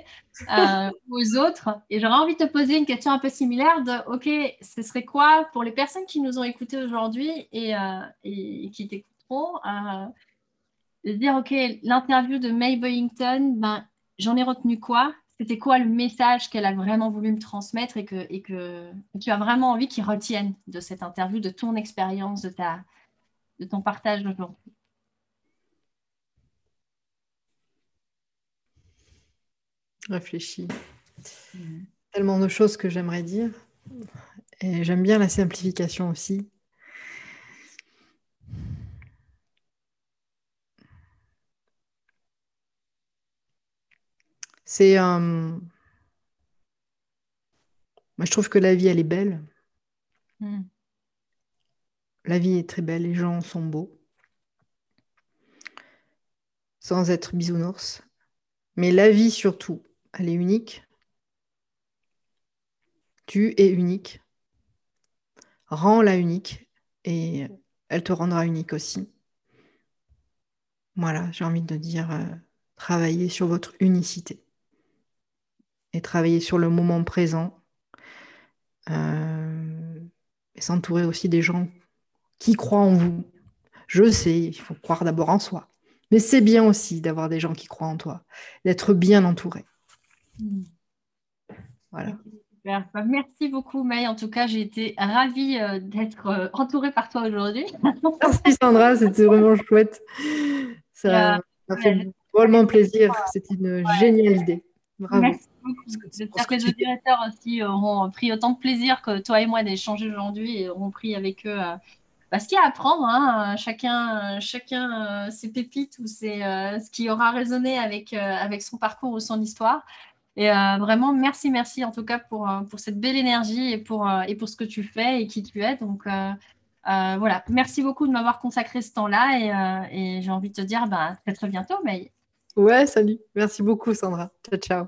[0.56, 1.70] euh, aux autres?
[1.90, 4.28] Et j'aurais envie de te poser une question un peu similaire de, OK,
[4.60, 7.72] ce serait quoi pour les personnes qui nous ont écoutés aujourd'hui et,
[8.24, 9.58] et, qui t'écouteront
[11.04, 13.86] de dire, OK, l'interview de May Boyington, ben,
[14.18, 15.14] j'en ai retenu quoi?
[15.38, 19.30] C'était quoi le message qu'elle a vraiment voulu me transmettre et que, et que tu
[19.30, 22.80] as vraiment envie qu'ils retiennent de cette interview, de ton expérience, de, ta,
[23.58, 24.58] de ton partage d'aujourd'hui?
[30.10, 30.68] Réfléchis.
[31.54, 31.84] Mm.
[32.12, 33.50] Tellement de choses que j'aimerais dire.
[34.60, 36.50] Et j'aime bien la simplification aussi.
[44.64, 44.98] C'est.
[44.98, 45.58] Euh,
[48.18, 49.42] moi, je trouve que la vie, elle est belle.
[50.40, 50.62] Hmm.
[52.24, 53.98] La vie est très belle, les gens sont beaux.
[56.78, 58.02] Sans être bisounours.
[58.76, 59.82] Mais la vie, surtout,
[60.12, 60.82] elle est unique.
[63.26, 64.20] Tu es unique.
[65.66, 66.68] Rends-la unique
[67.04, 67.46] et
[67.88, 69.08] elle te rendra unique aussi.
[70.96, 72.24] Voilà, j'ai envie de dire, euh,
[72.76, 74.42] travailler sur votre unicité
[75.92, 77.56] et travailler sur le moment présent.
[78.88, 80.00] Euh,
[80.54, 81.68] et s'entourer aussi des gens
[82.38, 83.24] qui croient en vous.
[83.86, 85.68] Je sais, il faut croire d'abord en soi.
[86.10, 88.24] Mais c'est bien aussi d'avoir des gens qui croient en toi,
[88.64, 89.64] d'être bien entouré.
[91.90, 92.12] Voilà.
[92.64, 94.06] Bah, merci beaucoup, May.
[94.06, 97.64] En tout cas, j'ai été ravie euh, d'être euh, entourée par toi aujourd'hui.
[98.22, 98.96] Merci, Sandra.
[98.96, 100.02] C'était vraiment chouette.
[100.92, 103.14] Ça m'a fait vraiment plaisir.
[103.32, 104.62] C'était une géniale idée.
[104.98, 105.22] Bravo.
[105.22, 105.48] Merci
[106.16, 110.08] J'espère que les auditeurs aussi auront pris autant de plaisir que toi et moi d'échanger
[110.10, 111.76] aujourd'hui et auront pris avec eux euh,
[112.30, 113.04] bah, ce qu'il y a à apprendre.
[113.04, 113.56] Hein.
[113.56, 118.78] Chacun, chacun euh, ses pépites ou c'est euh, ce qui aura résonné avec, avec son
[118.78, 119.84] parcours ou son histoire.
[120.36, 124.34] Et vraiment, merci, merci en tout cas pour, pour cette belle énergie et pour, et
[124.36, 125.76] pour ce que tu fais et qui tu es.
[125.76, 126.04] Donc,
[126.84, 130.86] voilà, merci beaucoup de m'avoir consacré ce temps-là et, et j'ai envie de te dire
[130.86, 132.12] bah, à très, très bientôt, mais
[132.56, 133.18] Ouais, salut.
[133.34, 134.30] Merci beaucoup, Sandra.
[134.48, 134.86] Ciao, ciao.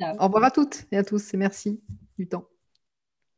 [0.00, 0.16] ciao.
[0.18, 1.80] Au revoir à toutes et à tous et merci
[2.18, 2.53] du temps.